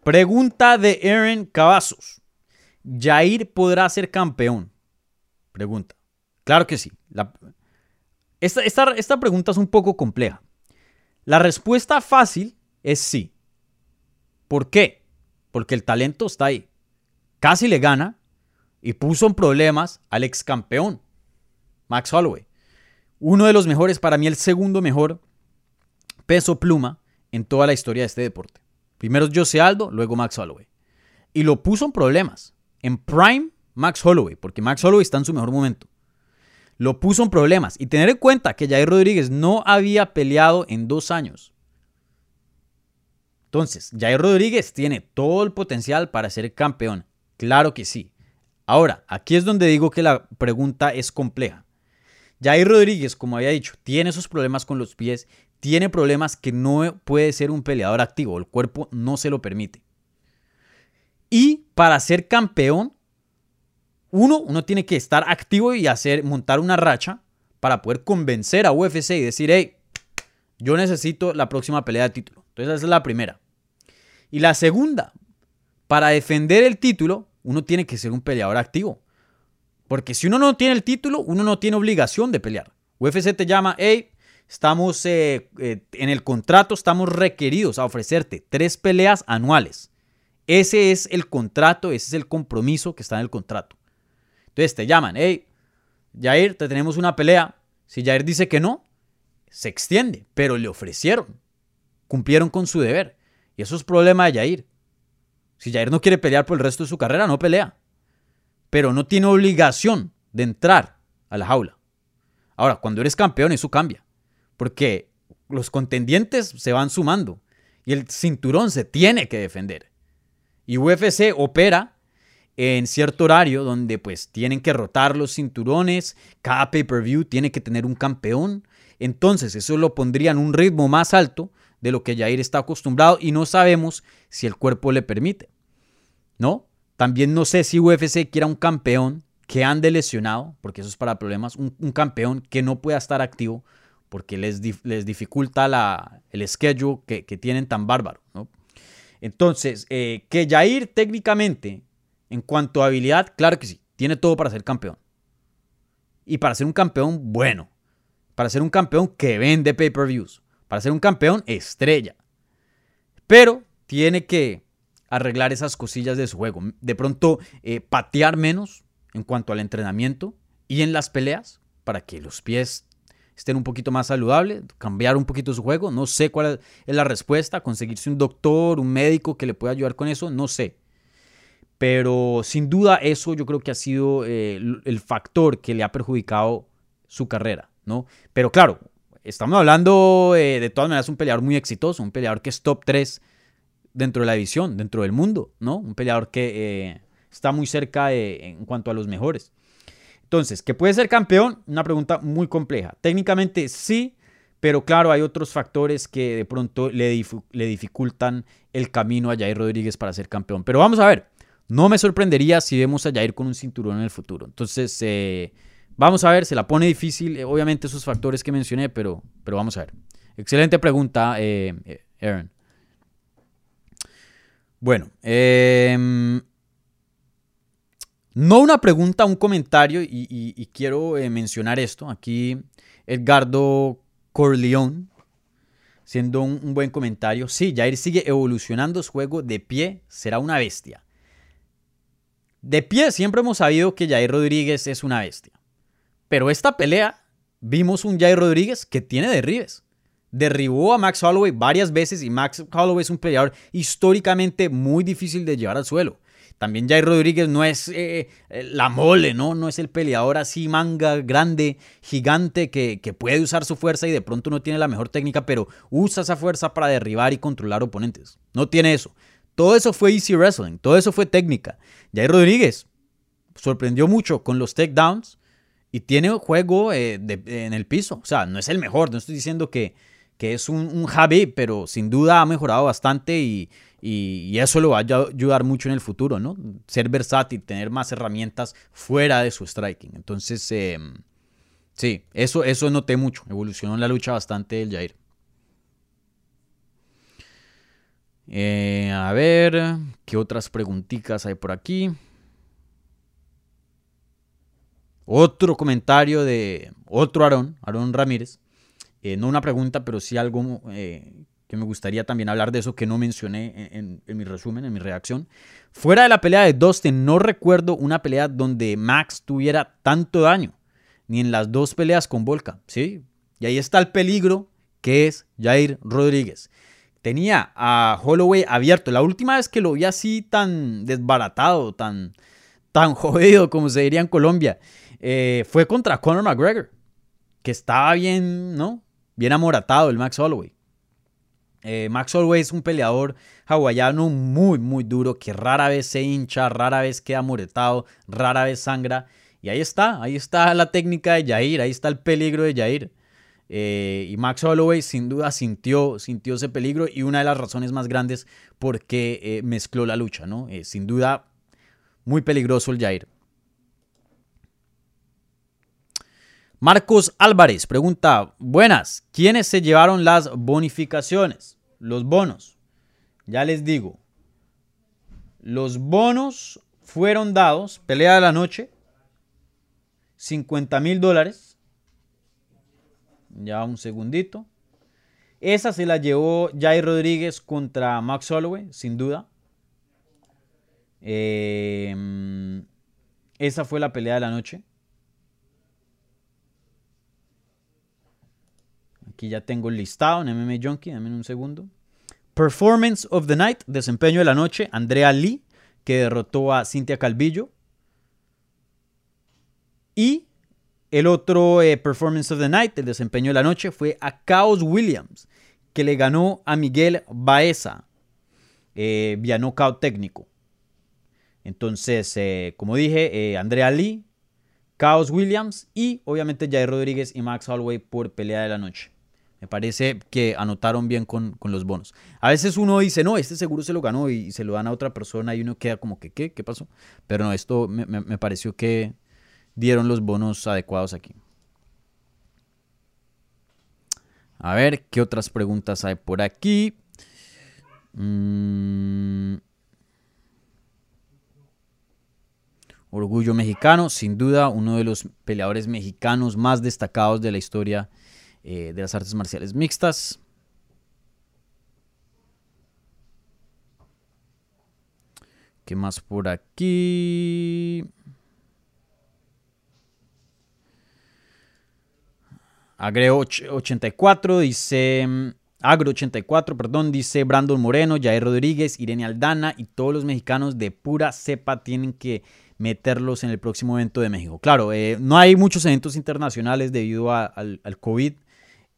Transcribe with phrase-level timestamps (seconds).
[0.03, 2.23] pregunta de Aaron Cavazos.
[2.83, 4.73] ¿Jair podrá ser campeón?
[5.53, 5.95] Pregunta.
[6.45, 6.91] Claro que sí.
[8.41, 10.41] esta, esta pregunta es un poco compleja.
[11.27, 13.35] La respuesta fácil es sí.
[14.49, 15.00] ¿Por qué?
[15.51, 16.69] Porque el talento está ahí.
[17.39, 18.19] Casi le gana
[18.83, 21.01] y puso en problemas al ex campeón,
[21.89, 22.47] Max Holloway.
[23.19, 25.21] Uno de los mejores, para mí el segundo mejor
[26.27, 27.01] peso pluma
[27.33, 28.61] en toda la historia de este deporte.
[28.99, 30.69] Primero Jose Aldo, luego Max Holloway.
[31.33, 32.55] Y lo puso en problemas.
[32.83, 35.87] En prime, Max Holloway, porque Max Holloway está en su mejor momento.
[36.77, 37.77] Lo puso en problemas.
[37.79, 41.53] Y tener en cuenta que Jair Rodríguez no había peleado en dos años.
[43.51, 47.05] Entonces, Jair Rodríguez tiene todo el potencial para ser campeón.
[47.37, 48.13] Claro que sí.
[48.65, 51.65] Ahora, aquí es donde digo que la pregunta es compleja.
[52.41, 55.27] Jair Rodríguez, como había dicho, tiene esos problemas con los pies,
[55.59, 59.83] tiene problemas que no puede ser un peleador activo, el cuerpo no se lo permite.
[61.29, 62.93] Y para ser campeón,
[64.13, 67.21] uno, uno tiene que estar activo y hacer, montar una racha
[67.59, 69.75] para poder convencer a UFC y decir, hey,
[70.61, 72.40] yo necesito la próxima pelea de título.
[72.51, 73.41] Entonces esa es la primera.
[74.31, 75.13] Y la segunda,
[75.87, 79.03] para defender el título, uno tiene que ser un peleador activo.
[79.89, 82.73] Porque si uno no tiene el título, uno no tiene obligación de pelear.
[82.99, 84.11] UFC te llama, hey,
[84.49, 89.91] estamos eh, eh, en el contrato, estamos requeridos a ofrecerte tres peleas anuales.
[90.47, 93.77] Ese es el contrato, ese es el compromiso que está en el contrato.
[94.49, 95.47] Entonces te llaman, hey,
[96.21, 97.57] Jair, te tenemos una pelea.
[97.87, 98.85] Si Jair dice que no,
[99.49, 101.41] se extiende, pero le ofrecieron
[102.11, 103.17] cumplieron con su deber.
[103.57, 104.67] Y eso es problema de Jair.
[105.59, 107.77] Si Jair no quiere pelear por el resto de su carrera, no pelea.
[108.69, 111.79] Pero no tiene obligación de entrar a la jaula.
[112.57, 114.05] Ahora, cuando eres campeón, eso cambia.
[114.57, 115.09] Porque
[115.49, 117.41] los contendientes se van sumando.
[117.85, 119.93] Y el cinturón se tiene que defender.
[120.67, 121.97] Y UFC opera
[122.57, 126.17] en cierto horario donde pues tienen que rotar los cinturones.
[126.43, 128.67] Cada pay-per-view tiene que tener un campeón.
[128.99, 133.19] Entonces eso lo pondría en un ritmo más alto de lo que Jair está acostumbrado
[133.21, 135.49] y no sabemos si el cuerpo le permite.
[136.39, 136.67] ¿No?
[136.97, 141.19] También no sé si UFC quiera un campeón que ande lesionado, porque eso es para
[141.19, 143.65] problemas, un, campeón que no pueda estar activo
[144.09, 148.21] porque les, les dificulta la, el schedule que, tienen tan bárbaro.
[148.33, 148.49] ¿no?
[149.21, 151.83] Entonces, eh, que Jair técnicamente,
[152.29, 154.99] en cuanto a habilidad, claro que sí, tiene todo para ser campeón.
[156.25, 157.69] Y para ser un campeón bueno,
[158.35, 162.15] para ser un campeón que vende pay-per-views, para ser un campeón estrella.
[163.27, 164.63] Pero tiene que
[165.09, 166.63] arreglar esas cosillas de su juego.
[166.81, 170.33] De pronto, eh, patear menos en cuanto al entrenamiento
[170.69, 172.87] y en las peleas para que los pies
[173.37, 175.91] estén un poquito más saludables, cambiar un poquito su juego.
[175.91, 179.97] No sé cuál es la respuesta, conseguirse un doctor, un médico que le pueda ayudar
[179.97, 180.77] con eso, no sé.
[181.79, 185.91] Pero sin duda eso yo creo que ha sido eh, el factor que le ha
[185.91, 186.69] perjudicado
[187.09, 188.07] su carrera, ¿no?
[188.33, 188.79] Pero claro,
[189.25, 192.85] estamos hablando eh, de todas maneras un peleador muy exitoso, un peleador que es top
[192.85, 193.21] 3
[193.93, 195.77] dentro de la división, dentro del mundo, ¿no?
[195.77, 199.53] Un peleador que eh, está muy cerca en cuanto a los mejores.
[200.31, 201.61] Entonces, ¿que puede ser campeón?
[201.67, 202.95] Una pregunta muy compleja.
[203.01, 204.15] Técnicamente sí,
[204.61, 209.59] pero claro, hay otros factores que de pronto le, le dificultan el camino a Jair
[209.59, 210.63] Rodríguez para ser campeón.
[210.63, 211.27] Pero vamos a ver,
[211.67, 214.47] no me sorprendería si vemos a Jair con un cinturón en el futuro.
[214.47, 215.53] Entonces, eh,
[216.01, 219.59] Vamos a ver, se la pone difícil, eh, obviamente esos factores que mencioné, pero, pero
[219.59, 219.93] vamos a ver.
[220.39, 222.51] Excelente pregunta, eh, eh, Aaron.
[224.81, 226.41] Bueno, em,
[228.33, 232.09] no una pregunta, un comentario, y, quiero mencionar esto.
[232.09, 232.57] Aquí
[233.07, 234.01] Edgardo
[234.33, 235.05] Corleone,
[236.05, 237.47] siendo un, un, buen comentario.
[237.47, 241.05] Sí, Jair sigue evolucionando su juego de pie, será una bestia.
[242.63, 245.60] De pie siempre hemos sabido que Jair Rodríguez es una bestia.
[246.31, 247.25] Pero esta pelea
[247.59, 249.83] vimos un Jair Rodríguez que tiene derribes.
[250.31, 255.45] Derribó a Max Holloway varias veces y Max Holloway es un peleador históricamente muy difícil
[255.45, 256.21] de llevar al suelo.
[256.57, 259.57] También Jair Rodríguez no es eh, eh, la mole, ¿no?
[259.57, 264.21] No es el peleador así manga grande, gigante, que, puede usar su fuerza y de
[264.21, 268.39] pronto no tiene la mejor técnica, pero usa esa fuerza para derribar y controlar oponentes.
[268.55, 269.13] No tiene eso.
[269.57, 271.77] Todo eso fue easy wrestling, todo eso fue técnica.
[272.15, 272.87] Jair Rodríguez
[273.57, 275.40] sorprendió mucho con los takedowns,
[275.93, 278.21] y tiene juego eh, en el piso.
[278.23, 279.95] O sea, no es el mejor, no estoy diciendo que,
[280.37, 283.69] que es un, un Javi, pero sin duda ha mejorado bastante y,
[284.01, 286.57] y, eso lo va a ayudar mucho en el futuro, ¿no?
[286.87, 290.13] Ser versátil, tener más herramientas fuera de su striking.
[290.15, 291.15] Entonces, em,
[291.93, 293.43] sí, eso, eso noté mucho.
[293.51, 295.15] Evolucionó en la lucha bastante el Jair.
[298.53, 302.11] Eh, a ver, ¿qué otras preguntitas hay por aquí?
[305.25, 308.59] Otro comentario de otro Aarón, Aarón Ramírez.
[309.23, 312.95] Eh, no una pregunta, pero sí algo eh, que me gustaría también hablar de eso
[312.95, 315.47] que no mencioné en, mi resumen, en mi reacción.
[315.93, 320.73] Fuera de la pelea de Dustin, no recuerdo una pelea donde Max tuviera tanto daño,
[321.29, 323.23] ni en las dos peleas con Volca, ¿sí?
[323.61, 324.69] Y ahí está el peligro
[325.01, 326.71] que es Jair Rodríguez.
[327.23, 329.11] Tenía a Holloway abierto.
[329.11, 332.33] La última vez que lo vi así tan desbaratado, tan,
[332.93, 334.79] tan jodido, como se diría en Colombia,
[335.21, 336.91] eh, fue contra Conor McGregor,
[337.63, 339.03] que estaba bien, ¿no?
[339.37, 340.73] Bien amoratado el Max Holloway.
[341.83, 343.35] Eh, Max Holloway es un peleador
[343.67, 348.81] hawaiano muy, muy duro, que rara vez se hincha, rara vez queda amoratado, rara vez
[348.81, 349.27] sangra.
[349.63, 353.13] Y ahí está, ahí está la técnica de Jair, ahí está el peligro de Jair.
[353.69, 357.93] Eh, y Max Holloway sin duda sintió, sintió ese peligro y una de las razones
[357.93, 358.47] más grandes
[358.79, 360.67] porque mezcló la lucha, ¿no?
[360.83, 361.45] sin duda,
[362.25, 363.29] muy peligroso el Jair.
[366.83, 371.77] Marcos Álvarez pregunta, buenas, ¿quiénes se llevaron las bonificaciones?
[371.99, 372.79] Los bonos.
[373.45, 374.19] Ya les digo,
[375.61, 378.91] los bonos fueron dados, pelea de la noche,
[380.37, 381.77] 50 mil dólares.
[383.51, 384.65] Ya un segundito.
[385.61, 389.51] Esa se la llevó Jai Rodríguez contra Max Holloway, sin duda.
[391.21, 392.83] Eh,
[393.59, 394.83] esa fue la pelea de la noche.
[399.41, 401.89] Aquí ya tengo listado en MMA Junkie, dame un segundo.
[402.53, 405.63] Performance of the Night, desempeño de la noche, Andrea Lee,
[406.05, 407.71] que derrotó a Cintia Calvillo.
[410.15, 410.47] Y
[411.11, 414.83] el otro eh, Performance of the Night, el desempeño de la noche, fue a Chaos
[414.83, 415.49] Williams,
[415.95, 418.07] que le ganó a Miguel Baeza
[418.95, 420.49] eh, vía knockout técnico.
[421.65, 424.23] Entonces, eh, como dije, Andrea Lee,
[424.99, 429.11] Chaos Williams y obviamente Jair Rodríguez y Max Holloway por pelea de la noche.
[429.61, 432.15] Me parece que anotaron bien con, los bonos.
[432.41, 434.91] A veces uno dice, no, este seguro se lo ganó y, se lo dan a
[434.91, 436.53] otra persona y uno queda como que, ¿qué?
[436.53, 436.89] ¿Qué pasó?
[437.27, 439.13] Pero no, esto me, pareció que
[439.75, 441.35] dieron los bonos adecuados aquí.
[444.59, 446.95] A ver, ¿qué otras preguntas hay por aquí?
[448.15, 449.57] Mm.
[453.11, 458.09] Orgullo mexicano, sin duda, uno de los peleadores mexicanos más destacados de la historia
[458.65, 460.39] eh, de las artes marciales mixtas.
[465.85, 468.05] ¿Qué más por aquí?
[472.97, 475.49] Agreo 84 dice mm,
[475.83, 480.91] Agro 84, perdón, dice Brandon Moreno, Jair Rodríguez, Irene Aldana y todos los mexicanos de
[480.91, 482.43] pura cepa tienen que
[482.77, 484.59] meterlos en el próximo evento de México.
[484.59, 488.35] Claro, eh, no hay muchos eventos internacionales debido al, al COVID.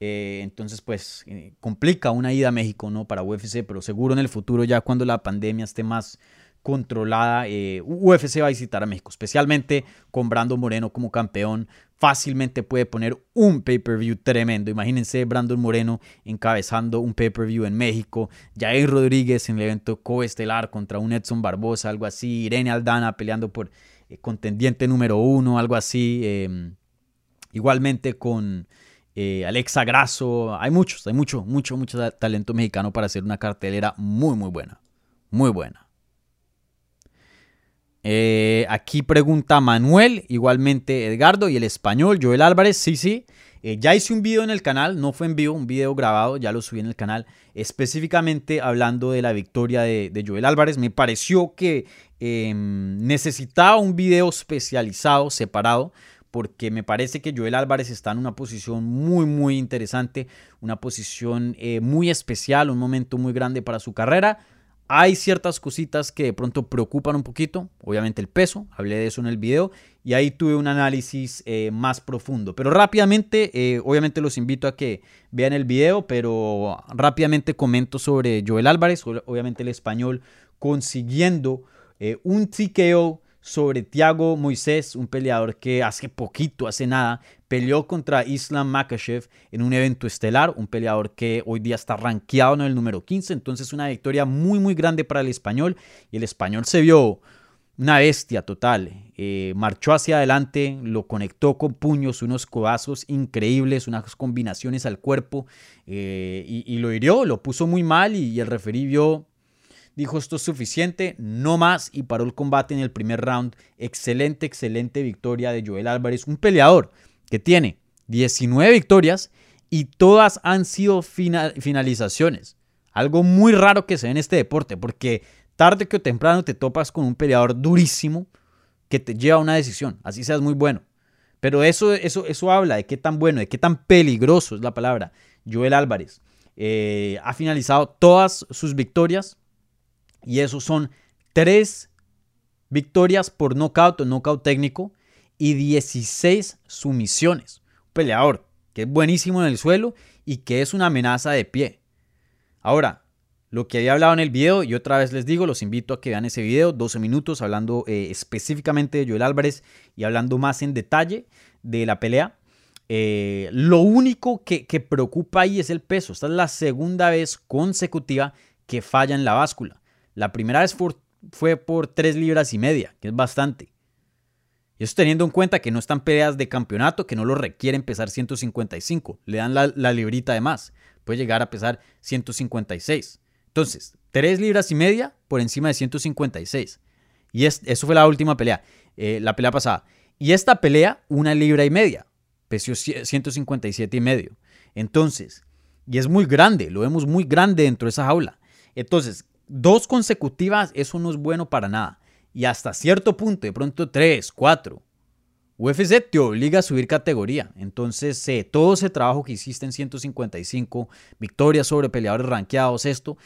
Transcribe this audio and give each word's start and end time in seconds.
Eh, 0.04 0.40
entonces, 0.42 0.80
pues 0.80 1.22
eh, 1.28 1.54
complica 1.60 2.10
una 2.10 2.32
ida 2.32 2.48
a 2.48 2.50
México, 2.50 2.90
¿no? 2.90 3.06
Para 3.06 3.22
UFC, 3.22 3.64
pero 3.64 3.80
seguro 3.80 4.12
en 4.12 4.18
el 4.18 4.28
futuro, 4.28 4.64
ya 4.64 4.80
cuando 4.80 5.04
la 5.04 5.22
pandemia 5.22 5.64
esté 5.64 5.84
más 5.84 6.18
controlada, 6.64 7.46
eh, 7.46 7.80
UFC 7.84 8.40
va 8.40 8.46
a 8.46 8.48
visitar 8.48 8.82
a 8.82 8.86
México, 8.86 9.10
especialmente 9.10 9.84
con 10.10 10.28
Brandon 10.28 10.58
Moreno 10.58 10.92
como 10.92 11.12
campeón. 11.12 11.68
Fácilmente 11.98 12.64
puede 12.64 12.84
poner 12.84 13.16
un 13.32 13.62
pay-per-view 13.62 14.16
tremendo. 14.16 14.72
Imagínense 14.72 15.24
Brandon 15.24 15.60
Moreno 15.60 16.00
encabezando 16.24 16.98
un 16.98 17.14
pay-per-view 17.14 17.64
en 17.64 17.76
México. 17.76 18.28
Jair 18.58 18.90
Rodríguez 18.90 19.48
en 19.50 19.58
el 19.58 19.62
evento 19.62 20.02
coestelar 20.02 20.70
contra 20.70 20.98
un 20.98 21.12
Edson 21.12 21.42
Barbosa, 21.42 21.90
algo 21.90 22.06
así. 22.06 22.46
Irene 22.46 22.72
Aldana 22.72 23.16
peleando 23.16 23.52
por 23.52 23.70
contendiente 24.20 24.88
número 24.88 25.18
uno, 25.18 25.60
algo 25.60 25.76
así. 25.76 26.22
Em, 26.24 26.74
Igualmente 27.52 28.14
con 28.14 28.66
eh, 29.14 29.44
Alexa 29.46 29.84
Grasso. 29.84 30.56
Hay 30.58 30.70
muchos, 30.70 31.06
hay 31.06 31.12
mucho, 31.12 31.44
mucho, 31.44 31.76
mucho 31.76 32.10
talento 32.12 32.54
mexicano 32.54 32.92
para 32.92 33.06
hacer 33.06 33.24
una 33.24 33.38
cartelera 33.38 33.94
muy, 33.96 34.36
muy 34.36 34.50
buena. 34.50 34.80
Muy 35.30 35.50
buena. 35.50 35.88
Eh, 38.04 38.66
aquí 38.68 39.02
pregunta 39.02 39.60
Manuel, 39.60 40.24
igualmente 40.28 41.06
Edgardo 41.06 41.48
y 41.48 41.56
el 41.56 41.62
español, 41.62 42.18
Joel 42.20 42.42
Álvarez, 42.42 42.76
sí, 42.76 42.96
sí. 42.96 43.26
Eh, 43.62 43.76
ya 43.78 43.94
hice 43.94 44.12
un 44.12 44.22
video 44.22 44.42
en 44.42 44.50
el 44.50 44.60
canal, 44.60 45.00
no 45.00 45.12
fue 45.12 45.28
en 45.28 45.36
vivo, 45.36 45.54
un 45.54 45.68
video 45.68 45.94
grabado, 45.94 46.36
ya 46.36 46.50
lo 46.50 46.62
subí 46.62 46.80
en 46.80 46.86
el 46.86 46.96
canal, 46.96 47.26
específicamente 47.54 48.60
hablando 48.60 49.12
de 49.12 49.22
la 49.22 49.32
victoria 49.32 49.82
de, 49.82 50.24
Joel 50.26 50.44
Álvarez. 50.44 50.78
Me 50.78 50.90
pareció 50.90 51.54
que 51.54 51.86
em, 52.18 52.98
necesitaba 52.98 53.76
un 53.76 53.94
video 53.94 54.28
especializado, 54.28 55.30
separado, 55.30 55.92
porque 56.32 56.70
me 56.70 56.82
parece 56.82 57.20
que 57.20 57.34
Joel 57.36 57.54
Álvarez 57.54 57.90
está 57.90 58.10
en 58.10 58.18
una 58.18 58.34
posición 58.34 58.82
muy, 58.84 59.26
muy 59.26 59.58
interesante, 59.58 60.26
una 60.60 60.76
posición 60.76 61.54
eh, 61.58 61.80
muy 61.80 62.08
especial, 62.08 62.70
un 62.70 62.78
momento 62.78 63.18
muy 63.18 63.34
grande 63.34 63.60
para 63.60 63.78
su 63.78 63.92
carrera. 63.92 64.38
Hay 64.88 65.14
ciertas 65.14 65.60
cositas 65.60 66.10
que 66.10 66.24
de 66.24 66.32
pronto 66.32 66.68
preocupan 66.68 67.16
un 67.16 67.22
poquito, 67.22 67.68
obviamente 67.84 68.22
el 68.22 68.28
peso, 68.28 68.66
hablé 68.70 68.96
de 68.96 69.06
eso 69.06 69.20
en 69.20 69.26
el 69.26 69.36
video 69.36 69.72
y 70.04 70.14
ahí 70.14 70.30
tuve 70.30 70.56
un 70.56 70.68
análisis 70.68 71.42
eh, 71.44 71.70
más 71.70 72.00
profundo. 72.00 72.56
Pero 72.56 72.70
rápidamente, 72.70 73.50
eh, 73.52 73.80
obviamente 73.84 74.22
los 74.22 74.38
invito 74.38 74.66
a 74.66 74.74
que 74.74 75.02
vean 75.32 75.52
el 75.52 75.66
video, 75.66 76.06
pero 76.06 76.82
rápidamente 76.88 77.54
comento 77.54 77.98
sobre 77.98 78.42
Joel 78.46 78.66
Álvarez, 78.66 79.06
obviamente 79.06 79.62
el 79.62 79.68
español 79.68 80.22
consiguiendo 80.58 81.64
un 82.24 82.48
TKO 82.48 83.22
sobre 83.42 83.82
Thiago 83.82 84.36
Moisés, 84.36 84.96
un 84.96 85.08
peleador 85.08 85.56
que 85.56 85.82
hace 85.82 86.08
poquito, 86.08 86.68
hace 86.68 86.86
nada, 86.86 87.20
peleó 87.48 87.86
contra 87.88 88.24
Islam 88.24 88.68
Makachev 88.68 89.28
en 89.50 89.62
un 89.62 89.72
evento 89.72 90.06
estelar, 90.06 90.54
un 90.56 90.68
peleador 90.68 91.14
que 91.14 91.42
hoy 91.44 91.58
día 91.58 91.74
está 91.74 91.96
rankeado 91.96 92.54
en 92.54 92.62
el 92.62 92.74
número 92.74 93.04
15, 93.04 93.32
entonces 93.32 93.72
una 93.72 93.88
victoria 93.88 94.24
muy 94.24 94.60
muy 94.60 94.74
grande 94.74 95.04
para 95.04 95.20
el 95.20 95.28
español. 95.28 95.76
Y 96.12 96.18
el 96.18 96.22
español 96.22 96.64
se 96.64 96.80
vio 96.80 97.20
una 97.76 97.98
bestia 97.98 98.42
total, 98.42 99.10
eh, 99.16 99.52
marchó 99.56 99.92
hacia 99.92 100.18
adelante, 100.18 100.78
lo 100.82 101.08
conectó 101.08 101.58
con 101.58 101.74
puños, 101.74 102.22
unos 102.22 102.46
codazos 102.46 103.04
increíbles, 103.08 103.88
unas 103.88 104.14
combinaciones 104.14 104.86
al 104.86 105.00
cuerpo 105.00 105.46
eh, 105.86 106.44
y, 106.46 106.78
lo 106.78 106.92
hirió, 106.92 107.24
lo 107.24 107.42
puso 107.42 107.66
muy 107.66 107.82
mal 107.82 108.14
y, 108.14 108.28
y 108.28 108.40
el 108.40 108.46
referí 108.46 108.86
vio 108.86 109.26
dijo 109.96 110.18
esto 110.18 110.36
es 110.36 110.42
suficiente, 110.42 111.14
no 111.18 111.58
más 111.58 111.90
y 111.92 112.04
paró 112.04 112.24
el 112.24 112.34
combate 112.34 112.74
en 112.74 112.80
el 112.80 112.90
primer 112.90 113.20
round. 113.20 113.56
Excelente, 113.78 114.46
excelente 114.46 115.02
victoria 115.02 115.52
de 115.52 115.64
Joel 115.66 115.88
Álvarez, 115.88 116.26
un 116.26 116.36
peleador 116.36 116.90
que 117.30 117.38
tiene 117.38 117.78
19 118.08 118.72
victorias 118.72 119.30
y 119.70 119.86
todas 119.86 120.40
han 120.42 120.64
sido 120.64 121.02
finalizaciones. 121.02 122.56
Algo 122.92 123.22
muy 123.22 123.52
raro 123.52 123.86
que 123.86 123.96
se 123.96 124.06
ve 124.06 124.10
en 124.10 124.16
este 124.18 124.36
deporte, 124.36 124.76
porque 124.76 125.22
tarde 125.56 125.88
que 125.88 125.98
temprano 125.98 126.44
te 126.44 126.52
topas 126.52 126.92
con 126.92 127.06
un 127.06 127.14
peleador 127.14 127.60
durísimo 127.60 128.26
que 128.88 129.00
te 129.00 129.14
lleva 129.14 129.38
a 129.38 129.40
una 129.40 129.54
decisión, 129.54 129.98
así 130.02 130.24
seas 130.24 130.42
muy 130.42 130.52
bueno. 130.52 130.82
Pero 131.40 131.64
eso, 131.64 131.92
eso, 131.94 132.26
eso 132.26 132.52
habla 132.52 132.76
de 132.76 132.86
qué 132.86 132.96
tan 132.96 133.18
bueno, 133.18 133.40
de 133.40 133.48
qué 133.48 133.58
tan 133.58 133.84
peligroso 133.84 134.54
es 134.54 134.60
la 134.60 134.74
palabra. 134.74 135.12
Joel 135.50 135.72
Álvarez 135.72 136.20
eh, 136.56 137.18
ha 137.24 137.32
finalizado 137.32 137.88
todas 137.88 138.46
sus 138.50 138.74
victorias 138.74 139.38
y 140.24 140.40
esos 140.40 140.64
son 140.64 140.90
tres 141.32 141.90
victorias 142.68 143.30
por 143.30 143.56
nocaut 143.56 144.00
o 144.00 144.04
nocaut 144.04 144.42
técnico 144.42 144.92
y 145.38 145.54
16 145.54 146.58
sumisiones. 146.66 147.62
Un 147.86 147.92
peleador 147.92 148.46
que 148.72 148.82
es 148.82 148.88
buenísimo 148.88 149.42
en 149.42 149.48
el 149.48 149.58
suelo 149.58 149.94
y 150.24 150.38
que 150.38 150.62
es 150.62 150.74
una 150.74 150.86
amenaza 150.86 151.30
de 151.32 151.44
pie. 151.44 151.80
Ahora, 152.60 153.02
lo 153.50 153.68
que 153.68 153.78
había 153.78 153.92
hablado 153.92 154.14
en 154.14 154.20
el 154.20 154.30
video, 154.30 154.62
y 154.62 154.74
otra 154.74 154.96
vez 154.96 155.12
les 155.12 155.26
digo, 155.26 155.46
los 155.46 155.60
invito 155.60 155.92
a 155.92 156.00
que 156.00 156.08
vean 156.08 156.24
ese 156.24 156.40
video, 156.40 156.72
12 156.72 156.98
minutos, 156.98 157.42
hablando 157.42 157.84
eh, 157.86 158.08
específicamente 158.10 158.98
de 158.98 159.06
Joel 159.06 159.20
Álvarez 159.20 159.62
y 159.94 160.04
hablando 160.04 160.38
más 160.38 160.62
en 160.62 160.72
detalle 160.72 161.26
de 161.62 161.84
la 161.84 162.00
pelea. 162.00 162.38
Eh, 162.88 163.50
lo 163.52 163.80
único 163.80 164.42
que, 164.42 164.66
que 164.66 164.80
preocupa 164.80 165.42
ahí 165.42 165.60
es 165.60 165.68
el 165.68 165.80
peso. 165.80 166.14
Esta 166.14 166.28
es 166.28 166.32
la 166.32 166.48
segunda 166.48 167.10
vez 167.10 167.36
consecutiva 167.36 168.32
que 168.66 168.80
falla 168.80 169.14
en 169.14 169.24
la 169.24 169.34
báscula. 169.34 169.81
La 170.14 170.32
primera 170.32 170.60
vez 170.60 170.76
fue 171.32 171.56
por 171.56 171.86
3 171.86 172.16
libras 172.16 172.52
y 172.52 172.58
media, 172.58 172.94
que 173.00 173.08
es 173.08 173.14
bastante. 173.14 173.72
Eso 174.78 174.94
teniendo 174.96 175.24
en 175.24 175.30
cuenta 175.30 175.60
que 175.60 175.70
no 175.70 175.78
están 175.78 176.02
peleas 176.02 176.36
de 176.36 176.48
campeonato, 176.48 177.06
que 177.06 177.14
no 177.14 177.24
lo 177.24 177.36
requieren 177.36 177.82
pesar 177.82 178.10
155. 178.10 179.20
Le 179.26 179.38
dan 179.38 179.54
la, 179.54 179.92
librita 179.92 180.32
de 180.32 180.40
más. 180.40 180.72
Puede 181.04 181.18
llegar 181.18 181.40
a 181.40 181.50
pesar 181.50 181.78
156. 182.00 183.20
Entonces, 183.46 183.96
3 184.10 184.40
libras 184.40 184.70
y 184.70 184.74
media 184.74 185.14
por 185.28 185.40
encima 185.40 185.68
de 185.68 185.74
156. 185.74 186.80
Y 187.32 187.46
eso 187.46 187.86
fue 187.86 187.94
la 187.94 188.06
última 188.06 188.36
pelea, 188.36 188.64
eh, 188.96 189.20
la 189.20 189.36
pelea 189.36 189.52
pasada. 189.52 189.84
Y 190.18 190.32
esta 190.32 190.60
pelea, 190.60 191.04
una 191.08 191.34
libra 191.34 191.64
y 191.64 191.70
media. 191.70 192.06
Pesó 192.48 192.74
157 192.74 193.96
y 193.96 194.00
medio. 194.00 194.36
Entonces, 194.74 195.44
y 195.86 195.98
es 195.98 196.08
muy 196.08 196.26
grande, 196.26 196.70
lo 196.70 196.80
vemos 196.80 197.06
muy 197.06 197.24
grande 197.24 197.64
dentro 197.64 197.86
de 197.86 197.90
esa 197.90 198.04
jaula. 198.04 198.38
Entonces, 198.74 199.24
dos 199.52 199.86
consecutivas, 199.86 200.70
eso 200.74 200.98
no 200.98 201.10
es 201.10 201.16
bueno 201.16 201.50
para 201.50 201.68
nada. 201.68 201.98
Y 202.32 202.46
hasta 202.46 202.72
cierto 202.72 203.16
punto, 203.16 203.46
de 203.46 203.52
pronto 203.52 203.90
tres, 203.90 204.32
cuatro. 204.32 204.82
UFC 205.58 206.10
te 206.10 206.18
obliga 206.18 206.60
a 206.60 206.62
subir 206.62 206.86
categoría. 206.86 207.52
Entonces, 207.56 208.26
eh, 208.28 208.48
todo 208.50 208.72
ese 208.72 208.88
trabajo 208.88 209.22
que 209.22 209.32
hiciste 209.32 209.66
en 209.66 209.72
155, 209.72 210.88
victorias 211.18 211.66
sobre 211.66 211.90
peleadores 211.90 212.26
rankeados, 212.26 212.86
esto, 212.86 213.18